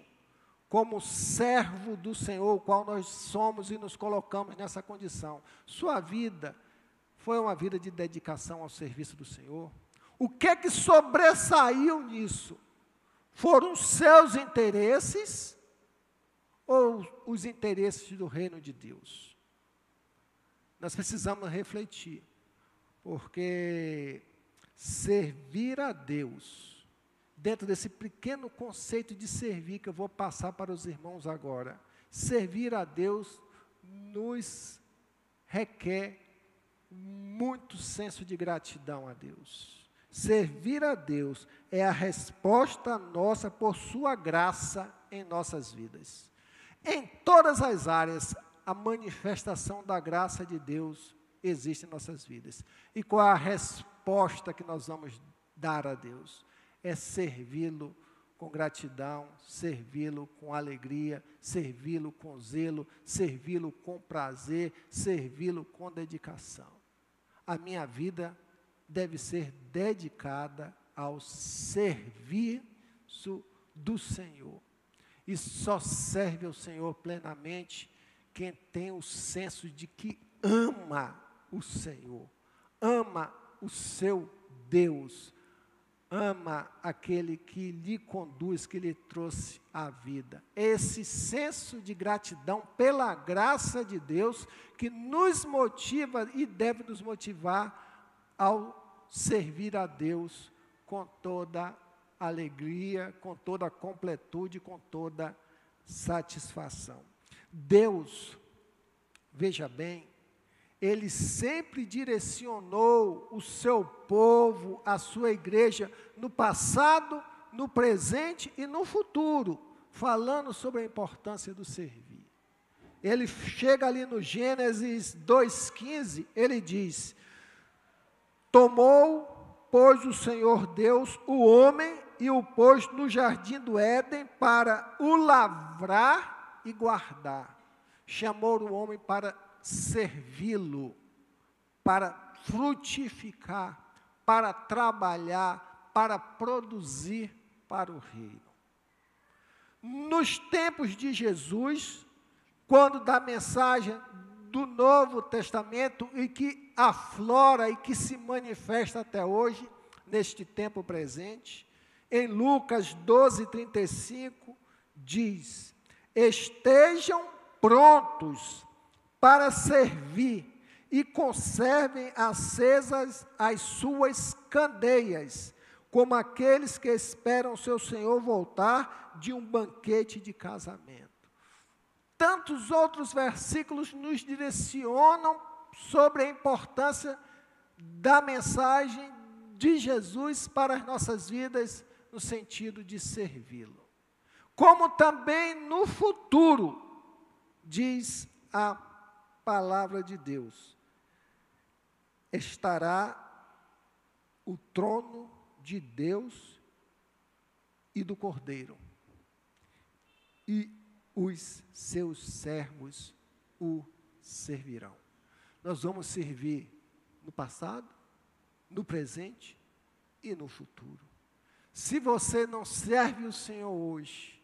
como 0.69 1.01
servo 1.01 1.97
do 1.97 2.13
Senhor, 2.13 2.53
o 2.53 2.61
qual 2.61 2.85
nós 2.85 3.07
somos 3.07 3.71
e 3.71 3.79
nos 3.79 3.95
colocamos 3.95 4.55
nessa 4.55 4.83
condição. 4.83 5.41
Sua 5.65 5.99
vida 5.99 6.55
foi 7.15 7.39
uma 7.39 7.55
vida 7.55 7.79
de 7.79 7.89
dedicação 7.89 8.61
ao 8.61 8.69
serviço 8.69 9.15
do 9.15 9.25
Senhor. 9.25 9.71
O 10.19 10.29
que 10.29 10.47
é 10.47 10.55
que 10.55 10.69
sobressaiu 10.69 12.03
nisso? 12.03 12.59
Foram 13.31 13.75
seus 13.75 14.35
interesses 14.35 15.57
ou 16.67 17.03
os 17.25 17.43
interesses 17.43 18.15
do 18.15 18.27
reino 18.27 18.61
de 18.61 18.71
Deus? 18.71 19.35
Nós 20.79 20.93
precisamos 20.93 21.49
refletir, 21.49 22.23
porque 23.07 24.21
servir 24.75 25.79
a 25.79 25.93
Deus 25.93 26.85
dentro 27.37 27.65
desse 27.65 27.87
pequeno 27.87 28.49
conceito 28.49 29.15
de 29.15 29.25
servir 29.29 29.79
que 29.79 29.87
eu 29.87 29.93
vou 29.93 30.09
passar 30.09 30.51
para 30.51 30.73
os 30.73 30.85
irmãos 30.85 31.25
agora. 31.25 31.79
Servir 32.11 32.75
a 32.75 32.83
Deus 32.83 33.41
nos 33.81 34.77
requer 35.45 36.19
muito 36.91 37.77
senso 37.77 38.25
de 38.25 38.35
gratidão 38.35 39.07
a 39.07 39.13
Deus. 39.13 39.89
Servir 40.11 40.83
a 40.83 40.93
Deus 40.93 41.47
é 41.71 41.85
a 41.85 41.91
resposta 41.91 42.97
nossa 42.97 43.49
por 43.49 43.77
Sua 43.77 44.15
graça 44.15 44.93
em 45.09 45.23
nossas 45.23 45.71
vidas. 45.71 46.29
Em 46.83 47.07
todas 47.23 47.61
as 47.61 47.87
áreas, 47.87 48.35
a 48.65 48.73
manifestação 48.73 49.81
da 49.81 49.97
graça 49.97 50.45
de 50.45 50.59
Deus 50.59 51.15
existe 51.47 51.85
em 51.85 51.89
nossas 51.89 52.25
vidas. 52.25 52.63
E 52.93 53.01
qual 53.03 53.27
a 53.27 53.35
resposta 53.35 54.53
que 54.53 54.63
nós 54.63 54.87
vamos 54.87 55.21
dar 55.55 55.87
a 55.87 55.95
Deus? 55.95 56.45
é 56.83 56.95
servi-lo 56.95 57.95
com 58.37 58.49
gratidão, 58.49 59.29
servi-lo 59.47 60.27
com 60.39 60.53
alegria, 60.53 61.23
servi-lo 61.41 62.11
com 62.11 62.39
zelo, 62.39 62.87
servi-lo 63.03 63.71
com 63.71 63.99
prazer, 63.99 64.71
servi-lo 64.89 65.65
com 65.65 65.91
dedicação. 65.91 66.71
A 67.45 67.57
minha 67.57 67.85
vida 67.85 68.37
deve 68.87 69.17
ser 69.17 69.51
dedicada 69.71 70.75
ao 70.95 71.19
serviço 71.19 72.63
do 73.73 73.97
Senhor. 73.97 74.61
E 75.25 75.35
só 75.35 75.79
serve 75.79 76.45
ao 76.45 76.53
Senhor 76.53 76.93
plenamente 76.95 77.89
quem 78.33 78.53
tem 78.71 78.91
o 78.91 79.01
senso 79.01 79.69
de 79.69 79.87
que 79.87 80.19
ama 80.43 81.26
o 81.51 81.61
Senhor, 81.61 82.29
ama 82.81 83.33
o 83.61 83.69
seu 83.69 84.29
Deus, 84.69 85.33
ama 86.09 86.69
aquele 86.81 87.37
que 87.37 87.71
lhe 87.71 87.97
conduz, 87.97 88.65
que 88.65 88.79
lhe 88.79 88.93
trouxe 88.93 89.59
a 89.73 89.89
vida. 89.89 90.43
Esse 90.55 91.03
senso 91.03 91.81
de 91.81 91.93
gratidão 91.93 92.63
pela 92.77 93.13
graça 93.13 93.83
de 93.83 93.99
Deus 93.99 94.47
que 94.77 94.89
nos 94.89 95.43
motiva 95.43 96.29
e 96.33 96.45
deve 96.45 96.83
nos 96.83 97.01
motivar 97.01 98.33
ao 98.37 99.07
servir 99.09 99.75
a 99.75 99.85
Deus 99.85 100.51
com 100.85 101.05
toda 101.21 101.75
alegria, 102.19 103.13
com 103.21 103.35
toda 103.35 103.69
completude, 103.69 104.59
com 104.59 104.79
toda 104.79 105.37
satisfação. 105.85 107.03
Deus, 107.51 108.37
veja 109.33 109.67
bem, 109.67 110.07
ele 110.81 111.09
sempre 111.09 111.85
direcionou 111.85 113.27
o 113.31 113.41
seu 113.41 113.83
povo, 113.83 114.81
a 114.85 114.97
sua 114.97 115.31
igreja, 115.31 115.91
no 116.15 116.29
passado, 116.29 117.23
no 117.51 117.67
presente 117.67 118.53
e 118.55 118.67
no 118.67 118.85
futuro, 118.85 119.59
falando 119.91 120.53
sobre 120.53 120.81
a 120.81 120.85
importância 120.85 121.53
do 121.53 121.65
servir. 121.65 122.25
Ele 123.03 123.25
chega 123.25 123.87
ali 123.87 124.05
no 124.05 124.21
Gênesis 124.21 125.15
2,15, 125.25 126.25
ele 126.35 126.61
diz: 126.61 127.15
Tomou, 128.51 129.67
pois, 129.71 130.05
o 130.05 130.13
Senhor 130.13 130.67
Deus 130.67 131.19
o 131.25 131.43
homem 131.45 131.97
e 132.19 132.29
o 132.29 132.43
pôs 132.43 132.87
no 132.91 133.09
jardim 133.09 133.59
do 133.59 133.79
Éden 133.79 134.25
para 134.39 134.95
o 134.99 135.15
lavrar 135.15 136.61
e 136.65 136.73
guardar. 136.73 137.55
Chamou 138.05 138.61
o 138.61 138.73
homem 138.73 138.97
para 138.97 139.35
servi-lo, 139.67 140.95
para 141.83 142.11
frutificar, 142.45 143.77
para 144.25 144.53
trabalhar, 144.53 145.91
para 145.93 146.17
produzir 146.17 147.35
para 147.67 147.91
o 147.91 147.99
reino. 147.99 148.41
Nos 149.81 150.39
tempos 150.39 150.95
de 150.95 151.11
Jesus, 151.11 152.05
quando 152.65 153.01
da 153.01 153.19
mensagem 153.19 153.99
do 154.51 154.65
Novo 154.65 155.21
Testamento 155.21 156.09
e 156.13 156.29
que 156.29 156.71
aflora 156.77 157.69
e 157.69 157.75
que 157.75 157.93
se 157.93 158.15
manifesta 158.17 159.01
até 159.01 159.25
hoje, 159.25 159.69
neste 160.05 160.45
tempo 160.45 160.81
presente, 160.81 161.67
em 162.09 162.25
Lucas 162.25 162.93
12, 162.93 163.45
35, 163.47 164.57
diz: 164.95 165.75
Estejam 166.15 167.27
prontos 167.59 168.66
para 169.19 169.51
servir 169.51 170.45
e 170.91 171.03
conservem 171.03 172.11
acesas 172.15 173.25
as 173.37 173.61
suas 173.61 174.33
candeias, 174.49 175.53
como 175.91 176.15
aqueles 176.15 176.77
que 176.77 176.89
esperam 176.89 177.57
seu 177.57 177.79
Senhor 177.79 178.21
voltar 178.21 179.17
de 179.19 179.33
um 179.33 179.43
banquete 179.43 180.19
de 180.19 180.33
casamento. 180.33 181.07
Tantos 182.17 182.71
outros 182.71 183.13
versículos 183.13 183.93
nos 183.93 184.21
direcionam 184.21 185.39
sobre 185.73 186.23
a 186.23 186.29
importância 186.29 187.17
da 187.77 188.21
mensagem 188.21 189.11
de 189.55 189.77
Jesus 189.77 190.47
para 190.47 190.75
as 190.75 190.85
nossas 190.85 191.29
vidas, 191.29 191.85
no 192.11 192.19
sentido 192.19 192.83
de 192.83 192.99
servi-lo. 192.99 193.85
Como 194.55 194.89
também 194.89 195.67
no 195.67 195.85
futuro, 195.85 196.81
diz 197.63 198.27
a 198.51 198.75
palavra 199.47 200.03
de 200.03 200.17
Deus, 200.17 200.77
estará 202.33 203.15
o 204.45 204.57
trono 204.57 205.31
de 205.61 205.79
Deus 205.79 206.59
e 207.95 208.03
do 208.03 208.13
Cordeiro, 208.13 208.77
e 210.45 210.69
os 211.15 211.63
seus 211.71 212.27
servos 212.27 213.15
o 213.57 213.85
servirão. 214.19 214.97
Nós 215.63 215.83
vamos 215.83 216.07
servir 216.07 216.69
no 217.23 217.31
passado, 217.31 217.87
no 218.69 218.83
presente 218.83 219.57
e 220.21 220.35
no 220.35 220.49
futuro. 220.49 221.07
Se 221.71 222.01
você 222.01 222.45
não 222.45 222.65
serve 222.65 223.25
o 223.25 223.31
Senhor 223.31 223.71
hoje, 223.71 224.36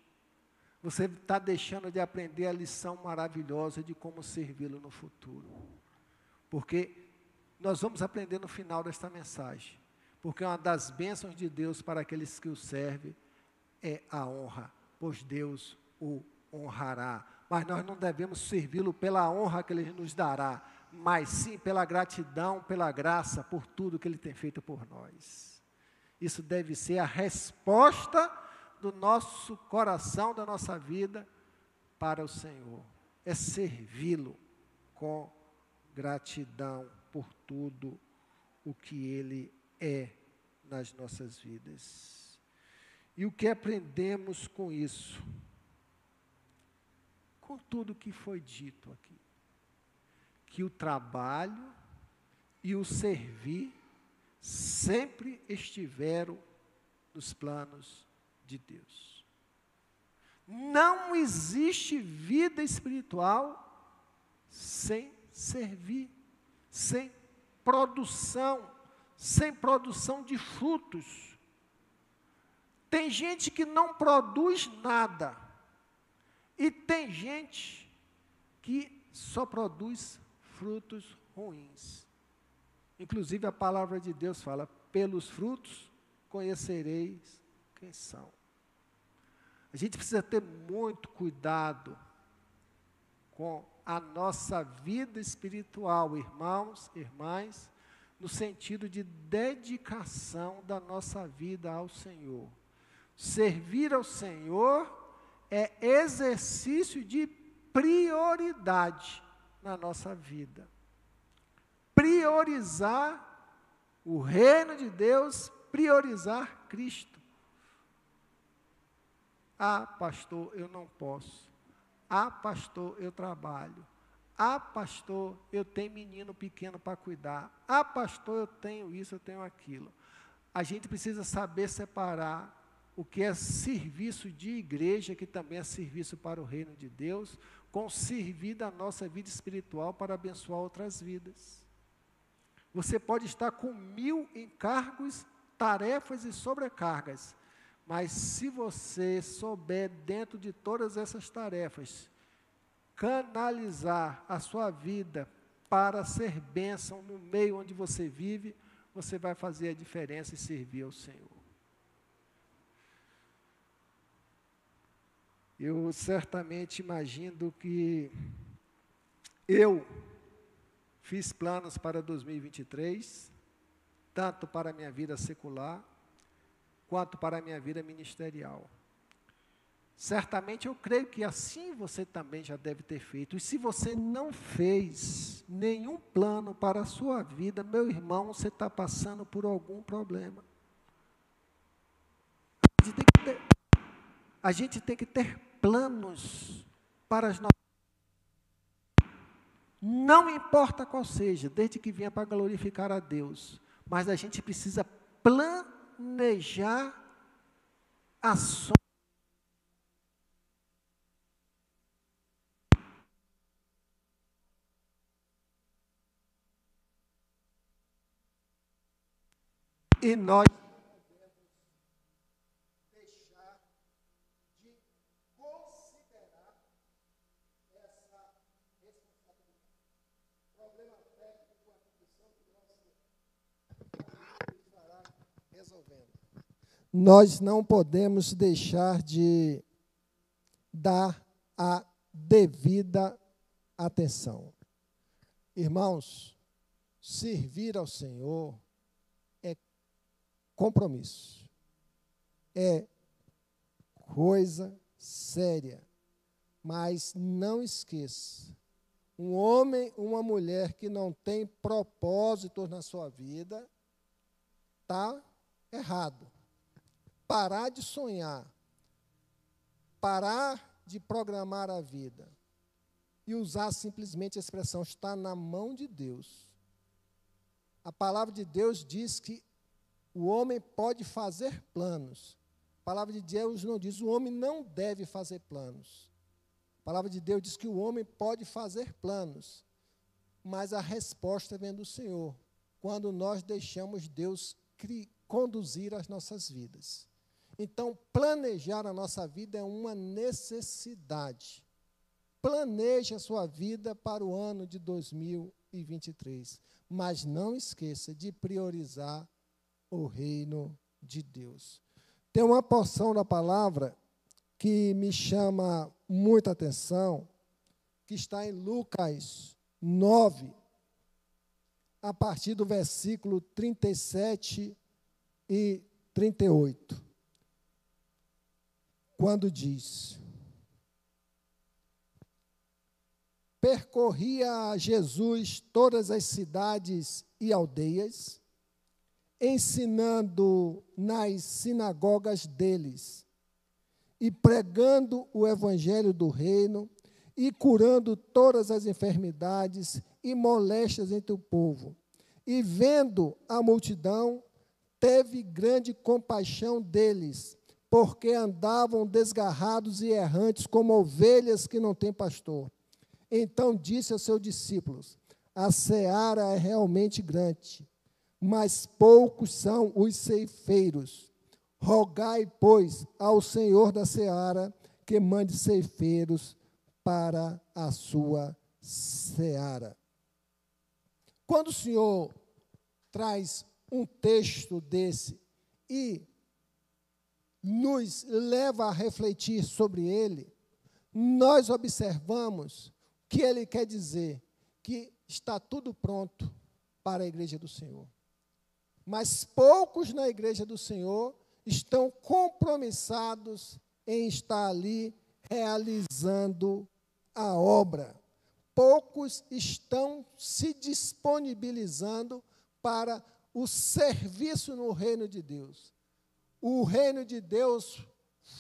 você 0.83 1.05
está 1.05 1.39
deixando 1.39 1.89
de 1.89 2.01
aprender 2.01 2.45
a 2.45 2.51
lição 2.51 2.99
maravilhosa 3.01 3.81
de 3.81 3.95
como 3.95 4.21
servi-lo 4.21 4.81
no 4.81 4.89
futuro. 4.89 5.47
Porque 6.49 7.09
nós 7.57 7.81
vamos 7.81 8.01
aprender 8.01 8.37
no 8.37 8.49
final 8.49 8.83
desta 8.83 9.09
mensagem. 9.09 9.79
Porque 10.21 10.43
uma 10.43 10.57
das 10.57 10.91
bênçãos 10.91 11.33
de 11.35 11.49
Deus 11.49 11.81
para 11.81 12.01
aqueles 12.01 12.37
que 12.37 12.49
o 12.49 12.55
servem 12.55 13.15
é 13.81 14.01
a 14.11 14.25
honra, 14.25 14.69
pois 14.99 15.23
Deus 15.23 15.77
o 16.01 16.21
honrará. 16.51 17.25
Mas 17.49 17.65
nós 17.65 17.85
não 17.85 17.95
devemos 17.95 18.41
servi-lo 18.41 18.93
pela 18.93 19.31
honra 19.31 19.63
que 19.63 19.71
ele 19.71 19.89
nos 19.93 20.13
dará, 20.13 20.61
mas 20.91 21.29
sim 21.29 21.57
pela 21.57 21.85
gratidão, 21.85 22.61
pela 22.61 22.91
graça, 22.91 23.41
por 23.41 23.65
tudo 23.65 23.97
que 23.97 24.07
ele 24.07 24.17
tem 24.17 24.33
feito 24.33 24.61
por 24.61 24.85
nós. 24.87 25.63
Isso 26.19 26.43
deve 26.43 26.75
ser 26.75 26.99
a 26.99 27.05
resposta 27.05 28.29
do 28.83 28.91
nosso 28.91 29.55
coração, 29.55 30.35
da 30.35 30.45
nossa 30.45 30.77
vida 30.77 31.25
para 31.97 32.21
o 32.21 32.27
Senhor. 32.27 32.83
É 33.23 33.33
servi-lo 33.33 34.37
com 34.93 35.31
gratidão 35.95 36.91
por 37.09 37.33
tudo 37.47 37.97
o 38.65 38.73
que 38.73 39.05
Ele 39.05 39.53
é 39.79 40.09
nas 40.65 40.91
nossas 40.91 41.39
vidas. 41.39 42.37
E 43.15 43.25
o 43.25 43.31
que 43.31 43.47
aprendemos 43.47 44.49
com 44.49 44.69
isso? 44.69 45.23
Com 47.39 47.57
tudo 47.57 47.95
que 47.95 48.11
foi 48.11 48.41
dito 48.41 48.91
aqui. 48.91 49.17
Que 50.45 50.61
o 50.61 50.69
trabalho 50.69 51.73
e 52.61 52.75
o 52.75 52.83
servir 52.83 53.73
sempre 54.41 55.41
estiveram 55.47 56.37
nos 57.13 57.31
planos 57.31 58.11
de 58.45 58.57
Deus. 58.57 59.25
Não 60.45 61.15
existe 61.15 61.97
vida 61.99 62.61
espiritual 62.61 63.59
sem 64.49 65.11
servir, 65.31 66.09
sem 66.69 67.11
produção, 67.63 68.69
sem 69.15 69.53
produção 69.53 70.23
de 70.23 70.37
frutos. 70.37 71.37
Tem 72.89 73.09
gente 73.09 73.49
que 73.49 73.65
não 73.65 73.93
produz 73.93 74.69
nada, 74.83 75.41
E 76.55 76.69
tem 76.69 77.11
gente 77.11 77.91
que 78.61 79.03
só 79.11 79.43
produz 79.43 80.19
frutos 80.39 81.17
ruins. 81.35 82.07
Inclusive 82.99 83.47
a 83.47 83.51
palavra 83.51 83.99
de 83.99 84.13
Deus 84.13 84.43
fala: 84.43 84.67
pelos 84.91 85.27
frutos 85.27 85.89
conhecereis 86.29 87.42
são. 87.91 88.31
A 89.73 89.77
gente 89.77 89.97
precisa 89.97 90.21
ter 90.21 90.41
muito 90.41 91.09
cuidado 91.09 91.97
com 93.31 93.65
a 93.85 93.99
nossa 93.99 94.63
vida 94.63 95.19
espiritual, 95.19 96.15
irmãos, 96.15 96.89
irmãs, 96.95 97.69
no 98.19 98.29
sentido 98.29 98.87
de 98.87 99.03
dedicação 99.03 100.63
da 100.65 100.79
nossa 100.79 101.27
vida 101.27 101.71
ao 101.71 101.89
Senhor. 101.89 102.47
Servir 103.17 103.93
ao 103.93 104.03
Senhor 104.03 104.87
é 105.49 105.71
exercício 105.85 107.03
de 107.03 107.27
prioridade 107.73 109.21
na 109.61 109.75
nossa 109.75 110.15
vida. 110.15 110.69
Priorizar 111.93 113.33
o 114.05 114.21
reino 114.21 114.75
de 114.75 114.89
Deus, 114.89 115.51
priorizar 115.71 116.67
Cristo. 116.67 117.19
Ah, 119.65 119.87
pastor, 119.87 120.51
eu 120.55 120.67
não 120.67 120.85
posso. 120.85 121.49
Ah, 122.09 122.29
pastor, 122.29 122.97
eu 122.99 123.13
trabalho. 123.13 123.87
Ah, 124.37 124.59
pastor, 124.59 125.37
eu 125.53 125.63
tenho 125.63 125.89
menino 125.89 126.33
pequeno 126.33 126.77
para 126.77 126.97
cuidar. 126.97 127.49
Ah, 127.65 127.81
pastor, 127.81 128.39
eu 128.39 128.47
tenho 128.47 128.93
isso, 128.93 129.15
eu 129.15 129.19
tenho 129.19 129.41
aquilo. 129.41 129.89
A 130.53 130.63
gente 130.63 130.89
precisa 130.89 131.23
saber 131.23 131.69
separar 131.69 132.61
o 132.93 133.05
que 133.05 133.23
é 133.23 133.33
serviço 133.33 134.29
de 134.29 134.49
igreja, 134.49 135.15
que 135.15 135.25
também 135.25 135.59
é 135.59 135.63
serviço 135.63 136.17
para 136.17 136.41
o 136.41 136.45
reino 136.45 136.75
de 136.75 136.89
Deus, 136.89 137.39
com 137.71 137.89
servir 137.89 138.55
da 138.55 138.69
nossa 138.69 139.07
vida 139.07 139.29
espiritual 139.29 139.93
para 139.93 140.15
abençoar 140.15 140.59
outras 140.59 140.99
vidas. 140.99 141.65
Você 142.73 142.99
pode 142.99 143.27
estar 143.27 143.51
com 143.51 143.73
mil 143.73 144.29
encargos, 144.35 145.25
tarefas 145.57 146.25
e 146.25 146.33
sobrecargas, 146.33 147.33
mas 147.85 148.11
se 148.11 148.49
você 148.49 149.21
souber, 149.21 149.89
dentro 149.89 150.37
de 150.37 150.53
todas 150.53 150.95
essas 150.97 151.29
tarefas, 151.29 152.09
canalizar 152.95 154.23
a 154.27 154.39
sua 154.39 154.69
vida 154.69 155.27
para 155.69 156.05
ser 156.05 156.39
bênção 156.39 157.01
no 157.01 157.19
meio 157.19 157.57
onde 157.57 157.73
você 157.73 158.07
vive, 158.07 158.55
você 158.93 159.17
vai 159.17 159.33
fazer 159.35 159.69
a 159.69 159.73
diferença 159.73 160.35
e 160.35 160.37
servir 160.37 160.83
ao 160.83 160.91
Senhor. 160.91 161.33
Eu 165.59 165.91
certamente 165.91 166.79
imagino 166.79 167.51
que 167.51 168.11
eu 169.47 169.85
fiz 171.01 171.31
planos 171.33 171.77
para 171.77 172.01
2023, 172.01 173.31
tanto 174.13 174.47
para 174.47 174.69
a 174.69 174.73
minha 174.73 174.91
vida 174.91 175.17
secular, 175.17 175.83
quanto 176.93 177.17
para 177.17 177.39
a 177.39 177.41
minha 177.41 177.59
vida 177.59 177.81
ministerial. 177.81 178.69
Certamente 179.95 180.67
eu 180.67 180.75
creio 180.75 181.07
que 181.07 181.23
assim 181.23 181.73
você 181.73 182.05
também 182.05 182.43
já 182.43 182.55
deve 182.55 182.83
ter 182.83 182.99
feito. 182.99 183.35
E 183.35 183.39
se 183.39 183.57
você 183.57 183.95
não 183.95 184.31
fez 184.31 185.43
nenhum 185.49 185.97
plano 185.97 186.53
para 186.53 186.81
a 186.81 186.85
sua 186.85 187.23
vida, 187.23 187.63
meu 187.63 187.89
irmão, 187.89 188.27
você 188.27 188.47
está 188.49 188.69
passando 188.69 189.25
por 189.25 189.43
algum 189.43 189.81
problema. 189.81 190.45
A 192.79 192.85
gente 192.85 192.95
tem 192.95 193.05
que 193.05 193.25
ter, 193.25 193.41
a 194.43 194.51
gente 194.51 194.81
tem 194.81 194.95
que 194.95 195.05
ter 195.07 195.39
planos 195.59 196.63
para 197.09 197.27
as 197.27 197.39
nossas. 197.39 197.63
Não 199.81 200.29
importa 200.29 200.85
qual 200.85 201.03
seja, 201.03 201.49
desde 201.49 201.79
que 201.79 201.91
venha 201.91 202.11
para 202.11 202.23
glorificar 202.23 202.91
a 202.91 202.99
Deus. 202.99 203.59
Mas 203.89 204.07
a 204.07 204.15
gente 204.15 204.43
precisa 204.43 204.83
planejar 205.23 205.73
planejar 205.95 206.93
ações. 208.21 208.73
E 220.01 220.17
nós 220.17 220.45
nós 236.93 237.39
não 237.39 237.63
podemos 237.63 238.35
deixar 238.35 239.01
de 239.01 239.63
dar 240.71 241.25
a 241.57 241.83
devida 242.13 243.19
atenção. 243.75 244.53
Irmãos, 245.55 246.37
servir 247.01 247.75
ao 247.75 247.87
Senhor 247.87 248.55
é 249.41 249.57
compromisso, 250.55 251.49
é 252.53 252.87
coisa 253.95 254.79
séria. 254.95 255.81
Mas 256.61 257.13
não 257.15 257.61
esqueça, 257.61 258.55
um 259.17 259.33
homem, 259.33 259.91
uma 259.97 260.21
mulher 260.21 260.73
que 260.73 260.87
não 260.87 261.11
tem 261.11 261.45
propósito 261.45 262.67
na 262.67 262.81
sua 262.81 263.09
vida, 263.09 263.67
está 264.83 265.21
errado 265.71 266.32
parar 267.27 267.69
de 267.69 267.81
sonhar, 267.81 268.45
parar 269.99 270.81
de 270.85 270.99
programar 270.99 271.69
a 271.69 271.81
vida 271.81 272.27
e 273.25 273.33
usar 273.33 273.71
simplesmente 273.71 274.37
a 274.37 274.41
expressão 274.41 274.81
está 274.81 275.15
na 275.15 275.35
mão 275.35 275.73
de 275.73 275.87
Deus. 275.87 276.47
A 277.83 277.91
palavra 277.91 278.33
de 278.33 278.45
Deus 278.45 278.83
diz 278.83 279.19
que 279.19 279.43
o 280.13 280.25
homem 280.25 280.59
pode 280.59 281.03
fazer 281.03 281.61
planos. 281.73 282.37
A 282.81 282.83
palavra 282.83 283.13
de 283.13 283.21
Deus 283.21 283.63
não 283.63 283.79
diz 283.79 284.01
o 284.01 284.07
homem 284.07 284.31
não 284.31 284.63
deve 284.63 285.05
fazer 285.05 285.39
planos. 285.39 286.11
A 286.81 286.83
palavra 286.83 287.09
de 287.09 287.21
Deus 287.21 287.41
diz 287.41 287.55
que 287.55 287.67
o 287.67 287.77
homem 287.77 288.03
pode 288.03 288.43
fazer 288.43 288.93
planos, 288.95 289.63
mas 290.43 290.73
a 290.73 290.81
resposta 290.81 291.57
vem 291.57 291.73
do 291.73 291.85
Senhor, 291.85 292.35
quando 292.81 293.09
nós 293.09 293.41
deixamos 293.41 294.09
Deus 294.09 294.57
conduzir 295.25 295.93
as 295.93 296.09
nossas 296.09 296.49
vidas. 296.49 297.07
Então, 297.57 297.97
planejar 298.11 298.85
a 298.87 298.93
nossa 298.93 299.27
vida 299.27 299.57
é 299.57 299.63
uma 299.63 299.93
necessidade. 299.93 301.63
Planeje 302.41 303.13
a 303.13 303.19
sua 303.19 303.45
vida 303.45 303.93
para 303.95 304.25
o 304.25 304.35
ano 304.35 304.65
de 304.65 304.79
2023, 304.79 306.59
mas 306.89 307.23
não 307.23 307.55
esqueça 307.55 308.13
de 308.13 308.31
priorizar 308.31 309.27
o 309.89 310.05
reino 310.07 310.77
de 311.01 311.21
Deus. 311.21 311.81
Tem 312.31 312.43
uma 312.43 312.63
porção 312.63 313.13
da 313.13 313.23
palavra 313.23 313.95
que 314.57 314.93
me 314.95 315.11
chama 315.11 315.93
muita 316.09 316.51
atenção, 316.51 317.27
que 318.05 318.15
está 318.15 318.45
em 318.47 318.51
Lucas 318.51 319.55
9, 319.79 320.51
a 322.01 322.13
partir 322.13 322.55
do 322.55 322.65
versículo 322.65 323.39
37 323.39 324.75
e 325.47 325.81
38 326.13 327.02
quando 329.23 329.49
diz: 329.49 330.19
Percorria 333.61 334.75
Jesus 334.77 335.63
todas 335.71 336.11
as 336.11 336.25
cidades 336.25 337.23
e 337.39 337.53
aldeias, 337.53 338.41
ensinando 339.39 340.83
nas 340.97 341.41
sinagogas 341.41 342.45
deles, 342.45 343.25
e 344.19 344.29
pregando 344.29 345.25
o 345.33 345.47
evangelho 345.47 346.11
do 346.11 346.27
reino, 346.27 346.89
e 347.37 347.49
curando 347.49 348.17
todas 348.17 348.69
as 348.69 348.85
enfermidades 348.85 350.01
e 350.21 350.35
moléstias 350.35 351.13
entre 351.13 351.31
o 351.31 351.39
povo. 351.39 351.95
E 352.45 352.61
vendo 352.61 353.37
a 353.47 353.63
multidão, 353.63 354.43
teve 354.99 355.41
grande 355.41 355.93
compaixão 355.93 356.81
deles 356.81 357.57
porque 357.93 358.29
andavam 358.29 359.05
desgarrados 359.05 360.01
e 360.01 360.07
errantes 360.07 360.65
como 360.65 360.93
ovelhas 360.93 361.67
que 361.67 361.79
não 361.79 361.93
têm 361.93 362.11
pastor. 362.11 362.71
Então 363.29 363.75
disse 363.75 364.11
aos 364.11 364.23
seus 364.23 364.41
discípulos: 364.41 365.19
A 365.53 365.71
seara 365.71 366.55
é 366.55 366.57
realmente 366.57 367.21
grande, 367.21 367.87
mas 368.41 368.87
poucos 368.87 369.53
são 369.53 369.91
os 369.95 370.15
ceifeiros. 370.15 371.31
Rogai, 371.79 372.51
pois, 372.59 373.05
ao 373.19 373.39
Senhor 373.39 373.91
da 373.91 374.07
seara 374.07 374.73
que 375.05 375.13
que 375.13 375.19
mande 375.19 375.55
ceifeiros 375.55 376.57
para 377.03 377.61
a 377.75 377.91
sua 377.91 378.57
seara. 378.81 379.95
Quando 381.45 381.67
o 381.67 381.73
Senhor 381.73 382.33
traz 383.11 383.63
um 383.91 384.03
texto 384.03 384.81
desse 384.81 385.39
e 385.87 386.23
nos 387.63 388.23
leva 388.25 388.87
a 388.87 388.91
refletir 388.91 389.63
sobre 389.63 390.05
ele, 390.05 390.51
nós 391.13 391.69
observamos 391.69 392.91
que 393.29 393.41
ele 393.41 393.65
quer 393.65 393.85
dizer 393.85 394.43
que 394.81 395.13
está 395.27 395.59
tudo 395.59 395.93
pronto 395.93 396.53
para 397.01 397.23
a 397.23 397.27
igreja 397.27 397.57
do 397.57 397.67
Senhor. 397.67 398.07
Mas 399.05 399.45
poucos 399.45 400.13
na 400.13 400.27
igreja 400.27 400.65
do 400.65 400.77
Senhor 400.77 401.35
estão 401.65 402.11
compromissados 402.11 403.79
em 404.05 404.27
estar 404.27 404.67
ali 404.67 405.15
realizando 405.43 406.87
a 407.33 407.53
obra. 407.53 408.15
Poucos 408.75 409.43
estão 409.51 410.25
se 410.37 410.73
disponibilizando 410.73 412.43
para 412.81 413.23
o 413.53 413.67
serviço 413.67 414.75
no 414.75 414.91
reino 414.91 415.27
de 415.27 415.41
Deus. 415.41 415.92
O 416.65 416.85
reino 416.85 417.25
de 417.25 417.41
Deus 417.41 418.01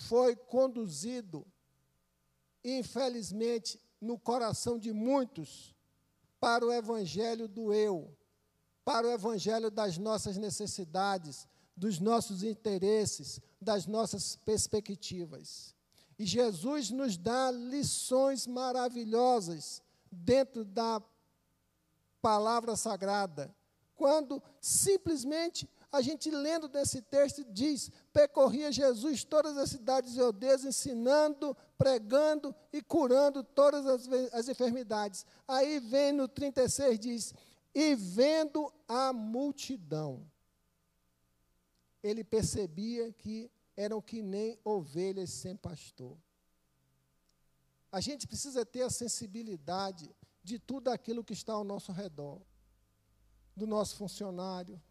foi 0.09 0.35
conduzido, 0.35 1.47
infelizmente, 2.61 3.79
no 4.01 4.19
coração 4.19 4.77
de 4.77 4.91
muitos 4.91 5.73
para 6.37 6.65
o 6.65 6.73
evangelho 6.73 7.47
do 7.47 7.73
eu, 7.73 8.13
para 8.83 9.07
o 9.07 9.09
evangelho 9.09 9.71
das 9.71 9.97
nossas 9.97 10.35
necessidades, 10.35 11.47
dos 11.77 11.97
nossos 11.97 12.43
interesses, 12.43 13.39
das 13.61 13.87
nossas 13.87 14.35
perspectivas. 14.35 15.73
E 16.19 16.25
Jesus 16.25 16.91
nos 16.91 17.15
dá 17.15 17.51
lições 17.51 18.45
maravilhosas 18.45 19.81
dentro 20.11 20.65
da 20.65 21.01
palavra 22.21 22.75
sagrada, 22.75 23.55
quando 23.95 24.43
simplesmente 24.59 25.69
a 25.93 26.01
gente 26.01 26.31
lendo 26.31 26.67
desse 26.67 27.03
texto 27.03 27.45
diz: 27.45 27.91
percorria 28.11 28.71
Jesus 28.71 29.23
todas 29.23 29.55
as 29.55 29.69
cidades 29.69 30.15
e 30.15 30.19
aldeias, 30.19 30.65
ensinando, 30.65 31.55
pregando 31.77 32.53
e 32.73 32.81
curando 32.81 33.43
todas 33.43 33.85
as, 33.85 34.09
as 34.33 34.49
enfermidades. 34.49 35.23
Aí 35.47 35.79
vem 35.79 36.11
no 36.11 36.27
36, 36.27 36.99
diz: 36.99 37.33
e 37.75 37.93
vendo 37.93 38.73
a 38.87 39.13
multidão 39.13 40.25
ele 42.01 42.23
percebia 42.23 43.13
que 43.13 43.51
eram 43.77 44.01
que 44.01 44.23
nem 44.23 44.59
ovelhas 44.65 45.29
sem 45.29 45.55
pastor. 45.55 46.17
A 47.91 48.01
gente 48.01 48.27
precisa 48.27 48.65
ter 48.65 48.81
a 48.81 48.89
sensibilidade 48.89 50.13
de 50.43 50.57
tudo 50.57 50.89
aquilo 50.89 51.23
que 51.23 51.33
está 51.33 51.53
ao 51.53 51.63
nosso 51.63 51.91
redor, 51.91 52.41
do 53.55 53.67
nosso 53.67 53.95
funcionário, 53.95 54.81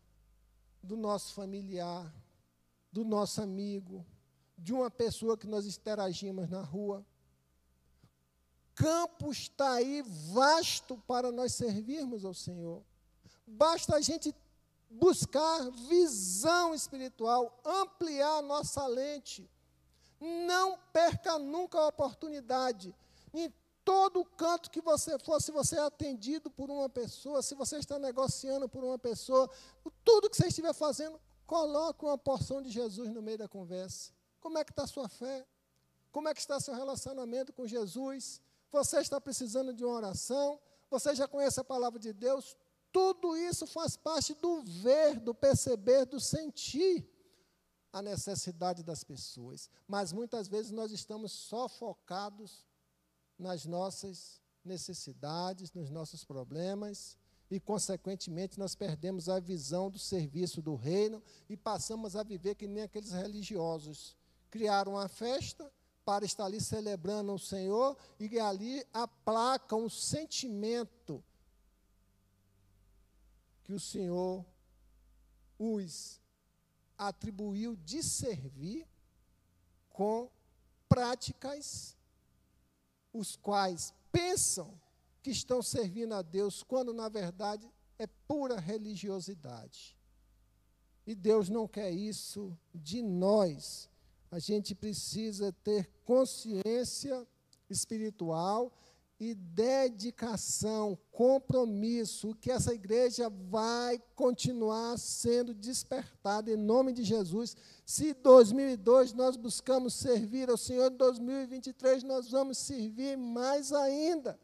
do 0.83 0.97
nosso 0.97 1.35
familiar, 1.35 2.13
do 2.91 3.05
nosso 3.05 3.41
amigo, 3.41 4.05
de 4.59 4.73
uma 4.73 4.91
pessoa 4.91 5.37
que 5.37 5.47
nós 5.47 5.67
interagimos 5.67 6.51
na 6.51 6.63
rua. 6.63 7.05
Campo 8.75 9.31
está 9.31 9.75
aí 9.75 10.03
vasto 10.33 10.97
para 11.07 11.31
nós 11.31 11.55
servirmos 11.55 12.25
ao 12.25 12.35
Senhor. 12.35 12.83
Basta 13.47 13.97
a 13.97 14.01
gente 14.01 14.35
buscar 14.91 15.71
visão 15.89 16.75
espiritual, 16.75 17.59
ampliar 17.65 18.43
nossa 18.43 18.87
lente. 18.87 19.49
Não 20.21 20.79
perca 20.93 21.39
nunca 21.39 21.79
a 21.79 21.89
oportunidade. 21.89 22.95
Em 23.35 23.53
todo 23.85 24.25
canto 24.25 24.71
que 24.71 24.81
você 24.81 25.19
for, 25.19 25.41
se 25.41 25.51
você 25.51 25.77
é 25.77 25.81
atendido 25.81 26.51
por 26.51 26.71
uma 26.71 26.89
pessoa, 26.89 27.43
se 27.43 27.55
você 27.55 27.79
está 27.79 27.99
negociando 27.99 28.69
por 28.69 28.83
uma 28.85 28.99
pessoa, 28.99 29.51
tudo 30.05 30.31
que 30.31 30.37
você 30.37 30.49
estiver 30.49 30.73
fazendo, 30.73 31.21
coloque 31.47 32.05
uma 32.05 32.17
porção 32.17 32.63
de 32.63 32.71
Jesus 32.71 33.11
no 33.11 33.23
meio 33.23 33.39
da 33.39 33.49
conversa. 33.49 34.13
Como 34.41 34.59
é 34.59 34.65
que 34.65 34.73
está 34.73 34.85
a 34.85 34.87
sua 34.87 35.09
fé? 35.09 35.47
Como 36.11 36.29
é 36.29 36.35
que 36.35 36.41
está 36.41 36.61
seu 36.61 36.75
relacionamento 36.75 37.53
com 37.53 37.67
Jesus? 37.67 38.41
Você 38.71 39.01
está 39.01 39.21
precisando 39.21 39.73
de 39.73 39.85
uma 39.85 39.95
oração? 39.95 40.61
Você 40.91 41.15
já 41.15 41.27
conhece 41.27 41.61
a 41.61 41.65
palavra 41.65 41.99
de 41.99 42.13
Deus? 42.13 42.57
Tudo 42.93 43.37
isso 43.37 43.67
faz 43.67 43.97
parte 43.97 44.35
do 44.35 44.63
ver, 44.63 45.19
do 45.19 45.35
perceber, 45.35 46.05
do 46.05 46.21
sentir 46.21 47.09
a 47.93 48.03
necessidade 48.03 48.83
das 48.83 49.03
pessoas. 49.03 49.71
Mas 49.87 50.13
muitas 50.13 50.49
vezes 50.49 50.71
nós 50.71 50.93
estamos 50.93 51.33
só 51.33 51.69
focados 51.69 52.65
nas 53.43 53.67
nossas 53.67 54.41
necessidades, 54.65 55.73
nos 55.73 55.91
nossos 55.91 56.25
problemas, 56.25 57.19
e, 57.51 57.61
consequentemente, 57.61 58.59
nós 58.59 58.75
perdemos 58.75 59.29
a 59.29 59.39
visão 59.39 59.91
do 59.91 59.99
serviço 59.99 60.63
do 60.63 60.75
reino 60.75 61.23
e 61.51 61.57
passamos 61.57 62.17
a 62.17 62.23
viver 62.23 62.55
que 62.55 62.67
nem 62.67 62.85
aqueles 62.85 63.11
religiosos. 63.11 64.17
Criaram 64.51 64.93
uma 64.93 65.07
festa 65.07 65.71
para 66.03 66.25
estar 66.25 66.47
ali 66.47 66.61
celebrando 66.61 67.33
o 67.35 67.39
Senhor 67.39 67.97
e 68.19 68.39
ali 68.39 68.83
aplacam 68.93 69.85
o 69.85 69.91
sentimento 69.91 71.23
que 73.63 73.75
o 73.75 73.81
Senhor 73.81 74.45
os 75.59 76.21
atribuiu 76.97 77.77
de 77.77 78.03
servir 78.03 78.89
com 79.91 80.31
práticas 80.89 81.97
os 83.13 83.37
quais 83.37 83.93
pensam 84.11 84.81
que 85.23 85.31
estão 85.31 85.63
servindo 85.63 86.15
a 86.15 86.23
Deus, 86.23 86.63
quando 86.63 86.93
na 86.93 87.09
verdade 87.09 87.71
é 87.99 88.07
pura 88.07 88.59
religiosidade. 88.59 89.97
E 91.07 91.15
Deus 91.15 91.49
não 91.49 91.67
quer 91.67 91.91
isso 91.91 92.57
de 92.75 93.03
nós. 93.03 93.89
A 94.31 94.39
gente 94.39 94.75
precisa 94.75 95.53
ter 95.65 95.91
consciência 96.05 97.27
espiritual 97.69 98.73
e 99.19 99.35
dedicação, 99.35 100.99
compromisso, 101.11 102.35
que 102.41 102.51
essa 102.51 102.75
igreja 102.75 103.31
vai 103.31 104.03
continuar 104.17 104.99
sendo 104.99 105.55
despertada 105.55 106.51
em 106.51 106.57
nome 106.57 106.93
de 106.93 107.05
Jesus. 107.05 107.57
Se 107.87 108.11
em 108.11 108.15
2002 108.15 109.13
nós 109.13 109.37
buscamos 109.37 109.95
servir 109.95 110.51
ao 110.51 110.57
Senhor, 110.57 110.91
em 110.91 110.97
2023 110.97 112.03
nós 112.03 112.31
vamos 112.31 112.59
servir 112.59 113.17
mais 113.17 113.73
ainda. 113.73 114.39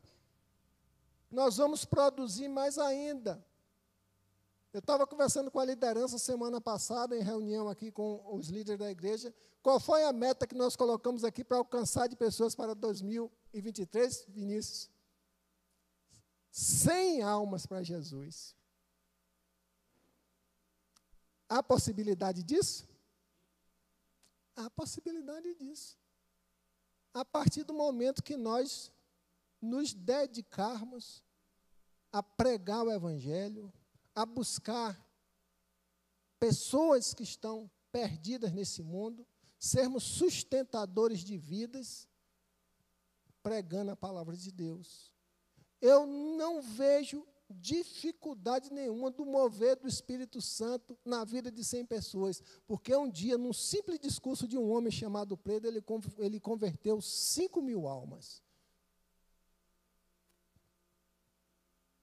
Nós 1.30 1.56
vamos 1.56 1.84
produzir 1.84 2.48
mais 2.48 2.78
ainda. 2.78 3.44
Eu 4.72 4.80
estava 4.80 5.06
conversando 5.06 5.50
com 5.50 5.58
a 5.58 5.64
liderança 5.64 6.18
semana 6.18 6.60
passada, 6.60 7.16
em 7.16 7.22
reunião 7.22 7.68
aqui 7.68 7.90
com 7.90 8.22
os 8.32 8.48
líderes 8.48 8.78
da 8.78 8.90
igreja. 8.90 9.34
Qual 9.62 9.80
foi 9.80 10.04
a 10.04 10.12
meta 10.12 10.46
que 10.46 10.54
nós 10.54 10.76
colocamos 10.76 11.24
aqui 11.24 11.42
para 11.42 11.56
alcançar 11.56 12.06
de 12.06 12.14
pessoas 12.16 12.54
para 12.54 12.74
2023, 12.74 13.37
Vinícius? 13.60 14.90
100 16.50 17.22
almas 17.22 17.66
para 17.66 17.82
Jesus. 17.82 18.56
Há 21.48 21.62
possibilidade 21.62 22.42
disso? 22.42 22.86
Há 24.56 24.68
possibilidade 24.70 25.54
disso. 25.54 25.96
A 27.14 27.24
partir 27.24 27.64
do 27.64 27.72
momento 27.72 28.22
que 28.22 28.36
nós 28.36 28.92
nos 29.60 29.94
dedicarmos 29.94 31.22
a 32.12 32.22
pregar 32.22 32.84
o 32.84 32.92
Evangelho, 32.92 33.72
a 34.14 34.26
buscar 34.26 34.98
pessoas 36.38 37.14
que 37.14 37.22
estão 37.22 37.70
perdidas 37.90 38.52
nesse 38.52 38.82
mundo, 38.82 39.26
sermos 39.58 40.04
sustentadores 40.04 41.20
de 41.20 41.36
vidas, 41.36 42.08
pregando 43.48 43.90
a 43.90 43.96
palavra 43.96 44.36
de 44.36 44.52
Deus. 44.52 45.10
Eu 45.80 46.06
não 46.06 46.60
vejo 46.60 47.26
dificuldade 47.48 48.70
nenhuma 48.70 49.10
do 49.10 49.24
mover 49.24 49.76
do 49.76 49.88
Espírito 49.88 50.38
Santo 50.38 50.98
na 51.02 51.24
vida 51.24 51.50
de 51.50 51.64
100 51.64 51.86
pessoas, 51.86 52.42
porque 52.66 52.94
um 52.94 53.08
dia, 53.08 53.38
num 53.38 53.54
simples 53.54 53.98
discurso 53.98 54.46
de 54.46 54.58
um 54.58 54.70
homem 54.70 54.92
chamado 54.92 55.34
Pedro, 55.34 55.70
ele, 55.70 55.82
ele 56.18 56.38
converteu 56.38 57.00
5 57.00 57.62
mil 57.62 57.88
almas. 57.88 58.42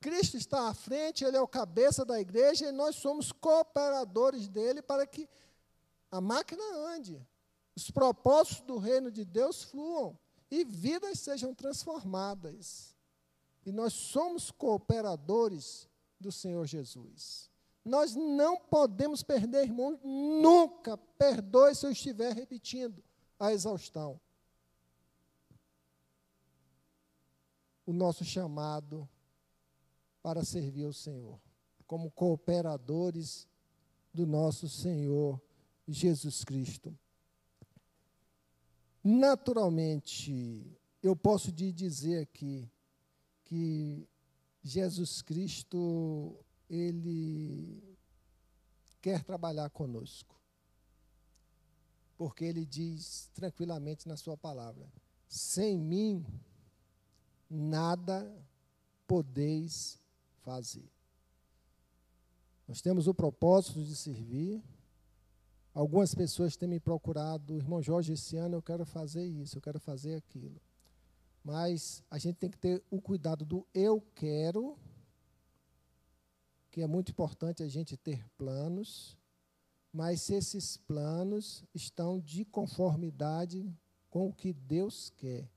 Cristo 0.00 0.36
está 0.36 0.68
à 0.68 0.74
frente, 0.74 1.24
ele 1.24 1.36
é 1.36 1.40
o 1.40 1.48
cabeça 1.48 2.04
da 2.04 2.20
igreja 2.20 2.68
e 2.68 2.72
nós 2.72 2.96
somos 2.96 3.32
cooperadores 3.32 4.46
dele 4.46 4.80
para 4.80 5.04
que 5.06 5.28
a 6.10 6.20
máquina 6.20 6.62
ande, 6.94 7.24
os 7.76 7.90
propósitos 7.90 8.60
do 8.62 8.78
reino 8.78 9.10
de 9.10 9.24
Deus 9.24 9.62
fluam 9.62 10.18
e 10.50 10.64
vidas 10.64 11.20
sejam 11.20 11.54
transformadas. 11.54 12.96
E 13.64 13.70
nós 13.70 13.92
somos 13.92 14.50
cooperadores 14.50 15.88
do 16.18 16.32
Senhor 16.32 16.66
Jesus. 16.66 17.50
Nós 17.84 18.14
não 18.14 18.58
podemos 18.58 19.22
perder, 19.22 19.64
irmãos, 19.64 19.98
nunca. 20.02 20.96
Perdoe 20.96 21.74
se 21.74 21.86
eu 21.86 21.90
estiver 21.90 22.34
repetindo 22.34 23.02
a 23.38 23.52
exaustão. 23.52 24.20
O 27.86 27.92
nosso 27.92 28.24
chamado 28.24 29.08
para 30.22 30.44
servir 30.44 30.84
ao 30.84 30.92
Senhor, 30.92 31.40
como 31.86 32.10
cooperadores 32.10 33.46
do 34.12 34.26
nosso 34.26 34.68
Senhor 34.68 35.40
Jesus 35.88 36.44
Cristo. 36.44 36.96
Naturalmente, 39.02 40.78
eu 41.02 41.16
posso 41.16 41.50
te 41.50 41.72
dizer 41.72 42.22
aqui 42.22 42.70
que 43.44 44.06
Jesus 44.62 45.22
Cristo, 45.22 46.36
ele 46.68 47.96
quer 49.00 49.24
trabalhar 49.24 49.70
conosco. 49.70 50.38
Porque 52.16 52.44
ele 52.44 52.66
diz 52.66 53.30
tranquilamente 53.32 54.06
na 54.06 54.16
sua 54.16 54.36
palavra: 54.36 54.92
sem 55.26 55.78
mim 55.78 56.26
nada 57.48 58.30
podeis 59.06 59.98
fazer. 60.42 60.90
Nós 62.66 62.82
temos 62.82 63.06
o 63.06 63.14
propósito 63.14 63.82
de 63.82 63.96
servir. 63.96 64.62
Algumas 65.78 66.12
pessoas 66.12 66.56
têm 66.56 66.68
me 66.68 66.80
procurado, 66.80 67.56
irmão 67.56 67.80
Jorge, 67.80 68.14
esse 68.14 68.36
ano 68.36 68.56
eu 68.56 68.62
quero 68.62 68.84
fazer 68.84 69.24
isso, 69.24 69.56
eu 69.58 69.62
quero 69.62 69.78
fazer 69.78 70.16
aquilo. 70.16 70.60
Mas 71.44 72.02
a 72.10 72.18
gente 72.18 72.34
tem 72.34 72.50
que 72.50 72.58
ter 72.58 72.82
o 72.90 73.00
cuidado 73.00 73.44
do 73.44 73.64
eu 73.72 74.02
quero, 74.16 74.76
que 76.68 76.82
é 76.82 76.86
muito 76.88 77.12
importante 77.12 77.62
a 77.62 77.68
gente 77.68 77.96
ter 77.96 78.26
planos, 78.36 79.16
mas 79.92 80.22
se 80.22 80.34
esses 80.34 80.76
planos 80.76 81.62
estão 81.72 82.18
de 82.18 82.44
conformidade 82.44 83.72
com 84.10 84.26
o 84.26 84.32
que 84.32 84.52
Deus 84.52 85.10
quer. 85.10 85.48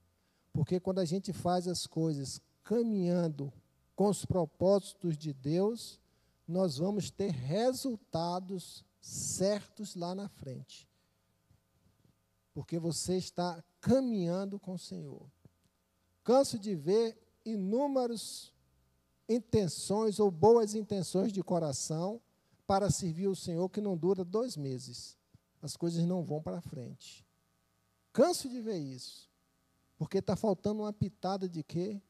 Porque 0.54 0.80
quando 0.80 1.00
a 1.00 1.06
gente 1.06 1.34
faz 1.34 1.68
as 1.68 1.88
coisas 1.88 2.40
caminhando 2.64 3.52
com 3.96 4.08
os 4.08 4.24
propósitos 4.24 5.18
de 5.18 5.34
Deus, 5.34 6.00
nós 6.48 6.78
vamos 6.78 7.10
ter 7.10 7.32
resultados 7.32 8.86
certos 9.02 9.96
lá 9.96 10.14
na 10.14 10.30
frente. 10.30 10.88
Porque 12.54 12.78
você 12.80 13.18
está 13.18 13.64
caminhando 13.80 14.60
com 14.60 14.74
o 14.74 14.80
Senhor. 14.80 15.30
Canso 16.24 16.60
de 16.60 16.76
ver 16.76 17.18
inúmeras 17.44 18.54
intenções 19.28 20.20
ou 20.20 20.30
boas 20.30 20.76
intenções 20.76 21.32
de 21.32 21.42
coração 21.42 22.22
para 22.68 22.90
servir 22.90 23.28
o 23.28 23.36
Senhor 23.36 23.68
que 23.70 23.82
não 23.82 23.98
dura 23.98 24.24
dois 24.24 24.56
meses. 24.56 25.18
As 25.62 25.76
coisas 25.76 26.06
não 26.06 26.24
vão 26.24 26.42
para 26.42 26.62
frente. 26.62 27.26
Canso 28.14 28.50
de 28.50 28.62
ver 28.62 28.78
isso. 28.78 29.30
Porque 29.98 30.18
está 30.18 30.36
faltando 30.36 30.82
uma 30.82 30.94
pitada 30.94 31.48
de 31.48 31.64
quê? 31.64 32.02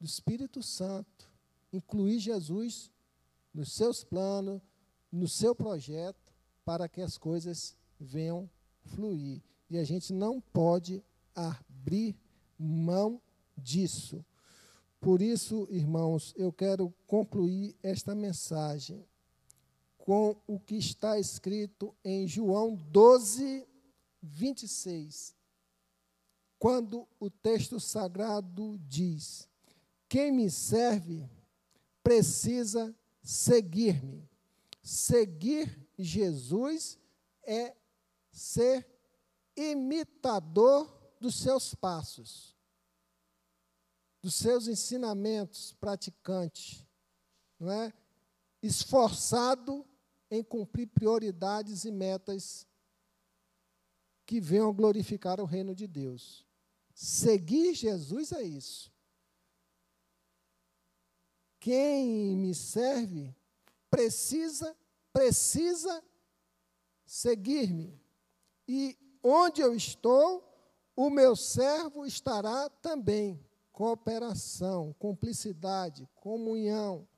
Do 0.00 0.06
Espírito 0.06 0.62
Santo. 0.62 1.30
Incluir 1.72 2.18
Jesus 2.18 2.90
nos 3.52 3.72
seus 3.72 4.04
planos, 4.04 4.60
no 5.10 5.26
seu 5.26 5.54
projeto, 5.54 6.27
para 6.68 6.86
que 6.86 7.00
as 7.00 7.16
coisas 7.16 7.74
venham 7.98 8.46
fluir. 8.84 9.40
E 9.70 9.78
a 9.78 9.84
gente 9.84 10.12
não 10.12 10.38
pode 10.38 11.02
abrir 11.34 12.14
mão 12.58 13.22
disso. 13.56 14.22
Por 15.00 15.22
isso, 15.22 15.66
irmãos, 15.70 16.34
eu 16.36 16.52
quero 16.52 16.92
concluir 17.06 17.74
esta 17.82 18.14
mensagem 18.14 19.02
com 19.96 20.36
o 20.46 20.60
que 20.60 20.74
está 20.76 21.18
escrito 21.18 21.96
em 22.04 22.28
João 22.28 22.74
12, 22.74 23.66
26. 24.22 25.34
Quando 26.58 27.08
o 27.18 27.30
texto 27.30 27.80
sagrado 27.80 28.78
diz: 28.86 29.48
Quem 30.06 30.30
me 30.30 30.50
serve 30.50 31.26
precisa 32.02 32.94
seguir-me. 33.22 34.28
Seguir 34.82 35.87
Jesus 35.98 36.98
é 37.42 37.76
ser 38.30 38.86
imitador 39.56 40.88
dos 41.20 41.34
seus 41.34 41.74
passos, 41.74 42.56
dos 44.22 44.34
seus 44.34 44.68
ensinamentos 44.68 45.72
praticantes, 45.74 46.86
não 47.58 47.70
é? 47.70 47.92
Esforçado 48.62 49.84
em 50.30 50.42
cumprir 50.42 50.86
prioridades 50.86 51.84
e 51.84 51.90
metas 51.90 52.66
que 54.24 54.40
venham 54.40 54.74
glorificar 54.74 55.40
o 55.40 55.44
reino 55.44 55.74
de 55.74 55.86
Deus. 55.86 56.46
Seguir 56.94 57.74
Jesus 57.74 58.30
é 58.32 58.42
isso. 58.42 58.92
Quem 61.58 62.36
me 62.36 62.54
serve 62.54 63.34
precisa 63.90 64.76
precisa 65.18 66.00
seguir-me. 67.04 68.00
E 68.68 68.96
onde 69.20 69.60
eu 69.60 69.74
estou, 69.74 70.44
o 70.94 71.10
meu 71.10 71.34
servo 71.34 72.06
estará 72.06 72.70
também. 72.70 73.44
Cooperação, 73.72 74.94
cumplicidade, 74.96 76.08
comunhão, 76.14 77.08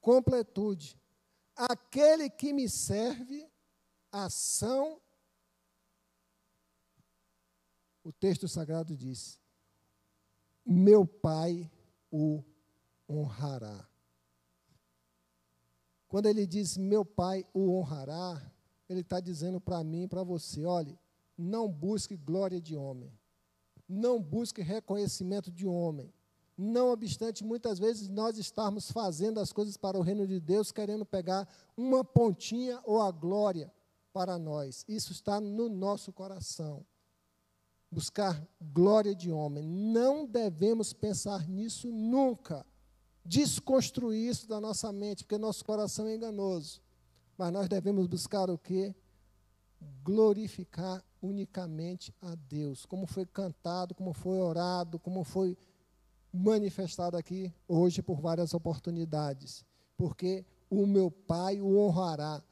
completude. 0.00 0.96
Aquele 1.56 2.30
que 2.30 2.52
me 2.52 2.68
serve, 2.68 3.50
ação. 4.12 5.00
O 8.04 8.12
texto 8.12 8.46
sagrado 8.46 8.96
diz: 8.96 9.36
Meu 10.64 11.04
Pai 11.04 11.68
o 12.08 12.44
honrará. 13.08 13.91
Quando 16.12 16.26
ele 16.26 16.46
diz, 16.46 16.76
meu 16.76 17.06
pai 17.06 17.42
o 17.54 17.70
honrará, 17.70 18.38
ele 18.86 19.00
está 19.00 19.18
dizendo 19.18 19.58
para 19.58 19.82
mim 19.82 20.02
e 20.02 20.06
para 20.06 20.22
você: 20.22 20.62
olhe, 20.66 20.98
não 21.38 21.66
busque 21.66 22.18
glória 22.18 22.60
de 22.60 22.76
homem, 22.76 23.10
não 23.88 24.20
busque 24.20 24.60
reconhecimento 24.60 25.50
de 25.50 25.66
homem. 25.66 26.12
Não 26.54 26.92
obstante, 26.92 27.42
muitas 27.42 27.78
vezes 27.78 28.10
nós 28.10 28.36
estarmos 28.36 28.90
fazendo 28.90 29.40
as 29.40 29.54
coisas 29.54 29.78
para 29.78 29.96
o 29.96 30.02
reino 30.02 30.26
de 30.26 30.38
Deus, 30.38 30.70
querendo 30.70 31.06
pegar 31.06 31.48
uma 31.74 32.04
pontinha 32.04 32.78
ou 32.84 33.00
a 33.00 33.10
glória 33.10 33.72
para 34.12 34.38
nós. 34.38 34.84
Isso 34.86 35.12
está 35.12 35.40
no 35.40 35.70
nosso 35.70 36.12
coração. 36.12 36.84
Buscar 37.90 38.46
glória 38.60 39.14
de 39.14 39.32
homem. 39.32 39.64
Não 39.64 40.26
devemos 40.26 40.92
pensar 40.92 41.48
nisso 41.48 41.90
nunca 41.90 42.66
desconstruir 43.24 44.28
isso 44.28 44.48
da 44.48 44.60
nossa 44.60 44.92
mente, 44.92 45.24
porque 45.24 45.38
nosso 45.38 45.64
coração 45.64 46.06
é 46.06 46.14
enganoso. 46.14 46.80
Mas 47.36 47.52
nós 47.52 47.68
devemos 47.68 48.06
buscar 48.06 48.50
o 48.50 48.58
quê? 48.58 48.94
Glorificar 50.02 51.04
unicamente 51.20 52.14
a 52.20 52.34
Deus, 52.34 52.84
como 52.84 53.06
foi 53.06 53.24
cantado, 53.24 53.94
como 53.94 54.12
foi 54.12 54.38
orado, 54.38 54.98
como 54.98 55.22
foi 55.24 55.56
manifestado 56.32 57.16
aqui 57.16 57.52
hoje 57.68 58.02
por 58.02 58.20
várias 58.20 58.54
oportunidades. 58.54 59.64
Porque 59.96 60.44
o 60.68 60.86
meu 60.86 61.10
Pai 61.10 61.60
o 61.60 61.78
honrará. 61.78 62.42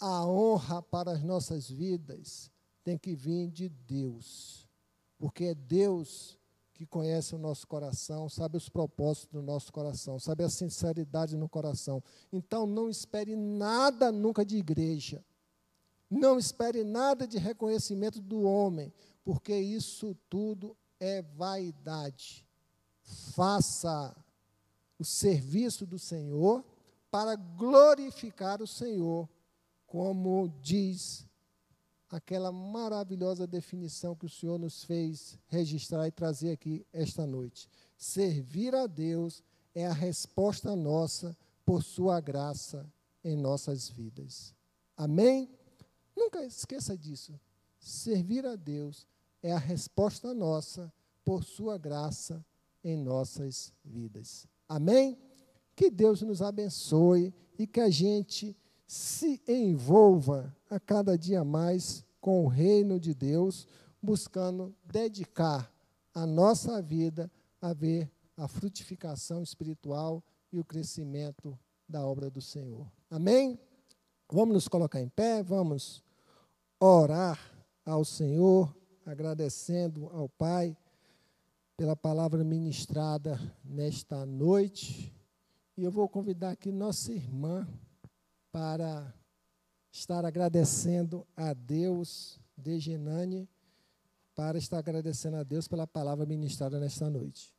A 0.00 0.24
honra 0.24 0.80
para 0.80 1.10
as 1.10 1.24
nossas 1.24 1.68
vidas 1.68 2.52
tem 2.84 2.96
que 2.96 3.16
vir 3.16 3.50
de 3.50 3.68
Deus. 3.68 4.68
Porque 5.18 5.46
é 5.46 5.54
Deus 5.54 6.37
que 6.78 6.86
conhece 6.86 7.34
o 7.34 7.38
nosso 7.38 7.66
coração, 7.66 8.28
sabe 8.28 8.56
os 8.56 8.68
propósitos 8.68 9.32
do 9.32 9.42
nosso 9.42 9.72
coração, 9.72 10.16
sabe 10.20 10.44
a 10.44 10.48
sinceridade 10.48 11.36
no 11.36 11.48
coração. 11.48 12.00
Então, 12.32 12.68
não 12.68 12.88
espere 12.88 13.34
nada 13.34 14.12
nunca 14.12 14.44
de 14.44 14.56
igreja. 14.56 15.24
Não 16.08 16.38
espere 16.38 16.84
nada 16.84 17.26
de 17.26 17.36
reconhecimento 17.36 18.20
do 18.20 18.42
homem, 18.42 18.92
porque 19.24 19.58
isso 19.58 20.16
tudo 20.30 20.76
é 21.00 21.20
vaidade. 21.20 22.46
Faça 23.34 24.16
o 25.00 25.04
serviço 25.04 25.84
do 25.84 25.98
Senhor 25.98 26.64
para 27.10 27.34
glorificar 27.34 28.62
o 28.62 28.68
Senhor, 28.68 29.28
como 29.84 30.48
diz 30.62 31.27
aquela 32.10 32.50
maravilhosa 32.50 33.46
definição 33.46 34.16
que 34.16 34.26
o 34.26 34.30
Senhor 34.30 34.58
nos 34.58 34.84
fez 34.84 35.38
registrar 35.48 36.06
e 36.06 36.10
trazer 36.10 36.52
aqui 36.52 36.86
esta 36.92 37.26
noite. 37.26 37.68
Servir 37.96 38.74
a 38.74 38.86
Deus 38.86 39.42
é 39.74 39.86
a 39.86 39.92
resposta 39.92 40.74
nossa 40.74 41.36
por 41.64 41.82
Sua 41.82 42.20
graça 42.20 42.90
em 43.22 43.36
nossas 43.36 43.88
vidas. 43.88 44.54
Amém? 44.96 45.50
Nunca 46.16 46.44
esqueça 46.44 46.96
disso. 46.96 47.38
Servir 47.78 48.46
a 48.46 48.56
Deus 48.56 49.06
é 49.42 49.52
a 49.52 49.58
resposta 49.58 50.32
nossa 50.32 50.92
por 51.24 51.44
Sua 51.44 51.76
graça 51.76 52.44
em 52.82 52.96
nossas 52.96 53.72
vidas. 53.84 54.46
Amém? 54.68 55.18
Que 55.76 55.90
Deus 55.90 56.22
nos 56.22 56.42
abençoe 56.42 57.32
e 57.58 57.66
que 57.66 57.80
a 57.80 57.90
gente 57.90 58.56
se 58.88 59.42
envolva 59.46 60.56
a 60.70 60.80
cada 60.80 61.18
dia 61.18 61.44
mais 61.44 62.02
com 62.22 62.46
o 62.46 62.48
reino 62.48 62.98
de 62.98 63.14
Deus, 63.14 63.68
buscando 64.02 64.74
dedicar 64.82 65.70
a 66.14 66.26
nossa 66.26 66.80
vida 66.80 67.30
a 67.60 67.74
ver 67.74 68.10
a 68.34 68.48
frutificação 68.48 69.42
espiritual 69.42 70.24
e 70.50 70.58
o 70.58 70.64
crescimento 70.64 71.56
da 71.86 72.04
obra 72.04 72.30
do 72.30 72.40
Senhor. 72.40 72.90
Amém? 73.10 73.60
Vamos 74.32 74.54
nos 74.54 74.68
colocar 74.68 75.00
em 75.02 75.08
pé, 75.08 75.42
vamos 75.42 76.02
orar 76.80 77.38
ao 77.84 78.06
Senhor, 78.06 78.74
agradecendo 79.04 80.08
ao 80.14 80.30
Pai 80.30 80.74
pela 81.76 81.94
palavra 81.94 82.42
ministrada 82.42 83.38
nesta 83.62 84.24
noite. 84.24 85.14
E 85.76 85.84
eu 85.84 85.90
vou 85.90 86.08
convidar 86.08 86.52
aqui 86.52 86.72
nossa 86.72 87.12
irmã 87.12 87.68
para 88.50 89.14
estar 89.90 90.24
agradecendo 90.24 91.26
a 91.36 91.52
Deus, 91.52 92.40
de 92.56 92.78
Genane, 92.80 93.48
para 94.34 94.58
estar 94.58 94.78
agradecendo 94.78 95.36
a 95.36 95.42
Deus 95.42 95.66
pela 95.66 95.86
palavra 95.86 96.26
ministrada 96.26 96.78
nesta 96.78 97.08
noite. 97.10 97.54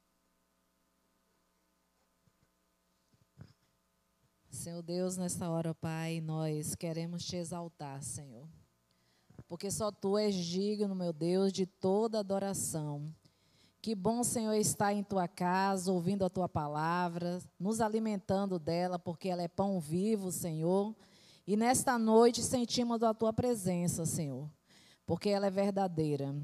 Senhor 4.50 4.82
Deus, 4.82 5.16
nesta 5.16 5.50
hora, 5.50 5.74
Pai, 5.74 6.20
nós 6.22 6.76
queremos 6.76 7.24
te 7.24 7.36
exaltar, 7.36 8.04
Senhor. 8.04 8.48
Porque 9.48 9.72
só 9.72 9.92
tu 9.92 10.18
és 10.18 10.36
digno, 10.36 10.94
meu 10.94 11.14
Deus, 11.14 11.52
de 11.54 11.66
toda 11.66 12.20
adoração. 12.20 13.14
Que 13.82 13.96
bom, 13.96 14.26
Senhor, 14.26 14.54
estar 14.56 14.92
em 14.92 15.02
tua 15.02 15.26
casa, 15.26 15.90
ouvindo 15.90 16.26
a 16.26 16.30
tua 16.30 16.50
palavra, 16.50 17.40
nos 17.58 17.80
alimentando 17.80 18.60
dela, 18.60 19.00
porque 19.00 19.30
ela 19.30 19.42
é 19.42 19.48
pão 19.48 19.80
vivo, 19.80 20.34
Senhor. 20.34 20.94
E 21.48 21.56
nesta 21.56 21.98
noite 21.98 22.44
sentimos 22.44 23.02
a 23.02 23.14
tua 23.14 23.32
presença, 23.32 24.06
Senhor, 24.06 24.50
porque 25.06 25.30
ela 25.30 25.48
é 25.48 25.50
verdadeira. 25.50 26.36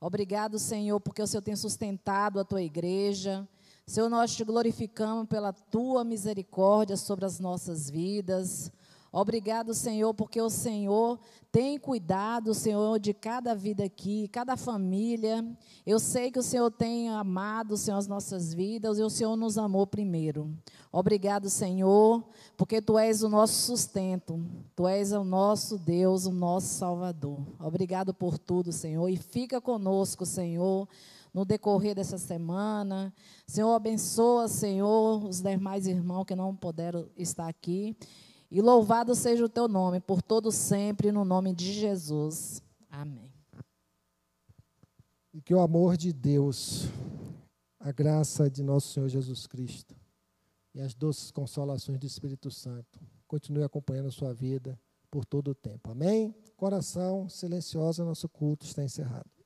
Obrigado, 0.00 0.58
Senhor, 0.58 0.98
porque 0.98 1.20
o 1.20 1.26
Senhor 1.26 1.42
tem 1.42 1.54
sustentado 1.56 2.40
a 2.40 2.44
tua 2.44 2.62
igreja. 2.62 3.46
Senhor, 3.86 4.08
nós 4.08 4.34
te 4.34 4.42
glorificamos 4.42 5.28
pela 5.28 5.52
tua 5.52 6.04
misericórdia 6.04 6.96
sobre 6.96 7.26
as 7.26 7.38
nossas 7.38 7.90
vidas. 7.90 8.72
Obrigado, 9.10 9.72
Senhor, 9.72 10.12
porque 10.12 10.40
o 10.40 10.50
Senhor 10.50 11.18
tem 11.50 11.78
cuidado, 11.78 12.52
Senhor, 12.52 12.98
de 12.98 13.14
cada 13.14 13.54
vida 13.54 13.84
aqui, 13.84 14.28
cada 14.28 14.56
família. 14.56 15.44
Eu 15.86 15.98
sei 15.98 16.30
que 16.30 16.38
o 16.38 16.42
Senhor 16.42 16.70
tem 16.70 17.08
amado, 17.08 17.76
Senhor, 17.76 17.96
as 17.96 18.06
nossas 18.06 18.52
vidas 18.52 18.98
e 18.98 19.02
o 19.02 19.08
Senhor 19.08 19.34
nos 19.34 19.56
amou 19.56 19.86
primeiro. 19.86 20.54
Obrigado, 20.92 21.48
Senhor, 21.48 22.22
porque 22.56 22.82
Tu 22.82 22.98
és 22.98 23.22
o 23.22 23.28
nosso 23.28 23.54
sustento, 23.62 24.44
Tu 24.76 24.86
és 24.86 25.12
o 25.12 25.24
nosso 25.24 25.78
Deus, 25.78 26.26
o 26.26 26.32
nosso 26.32 26.68
Salvador. 26.68 27.38
Obrigado 27.58 28.12
por 28.12 28.38
tudo, 28.38 28.70
Senhor, 28.72 29.08
e 29.08 29.16
fica 29.16 29.60
conosco, 29.60 30.26
Senhor 30.26 30.86
no 31.32 31.44
decorrer 31.44 31.94
dessa 31.94 32.18
semana. 32.18 33.12
Senhor, 33.46 33.72
abençoa, 33.74 34.48
Senhor, 34.48 35.24
os 35.24 35.40
demais 35.40 35.86
irmãos 35.86 36.24
que 36.24 36.34
não 36.34 36.56
puderam 36.56 37.06
estar 37.16 37.48
aqui. 37.48 37.96
E 38.50 38.62
louvado 38.62 39.14
seja 39.14 39.44
o 39.44 39.48
teu 39.48 39.68
nome 39.68 40.00
por 40.00 40.22
todo 40.22 40.50
sempre, 40.50 41.12
no 41.12 41.24
nome 41.24 41.52
de 41.52 41.72
Jesus. 41.72 42.62
Amém. 42.90 43.32
E 45.34 45.42
que 45.42 45.54
o 45.54 45.60
amor 45.60 45.96
de 45.96 46.12
Deus, 46.12 46.86
a 47.78 47.92
graça 47.92 48.50
de 48.50 48.62
nosso 48.62 48.92
Senhor 48.92 49.08
Jesus 49.08 49.46
Cristo 49.46 49.94
e 50.74 50.80
as 50.80 50.94
doces 50.94 51.30
consolações 51.30 51.98
do 51.98 52.06
Espírito 52.06 52.50
Santo 52.50 53.00
continue 53.26 53.62
acompanhando 53.62 54.08
a 54.08 54.12
sua 54.12 54.32
vida 54.32 54.80
por 55.10 55.24
todo 55.24 55.50
o 55.50 55.54
tempo. 55.54 55.90
Amém? 55.90 56.34
Coração 56.56 57.28
silencioso, 57.28 58.04
nosso 58.04 58.28
culto 58.28 58.64
está 58.64 58.82
encerrado. 58.82 59.37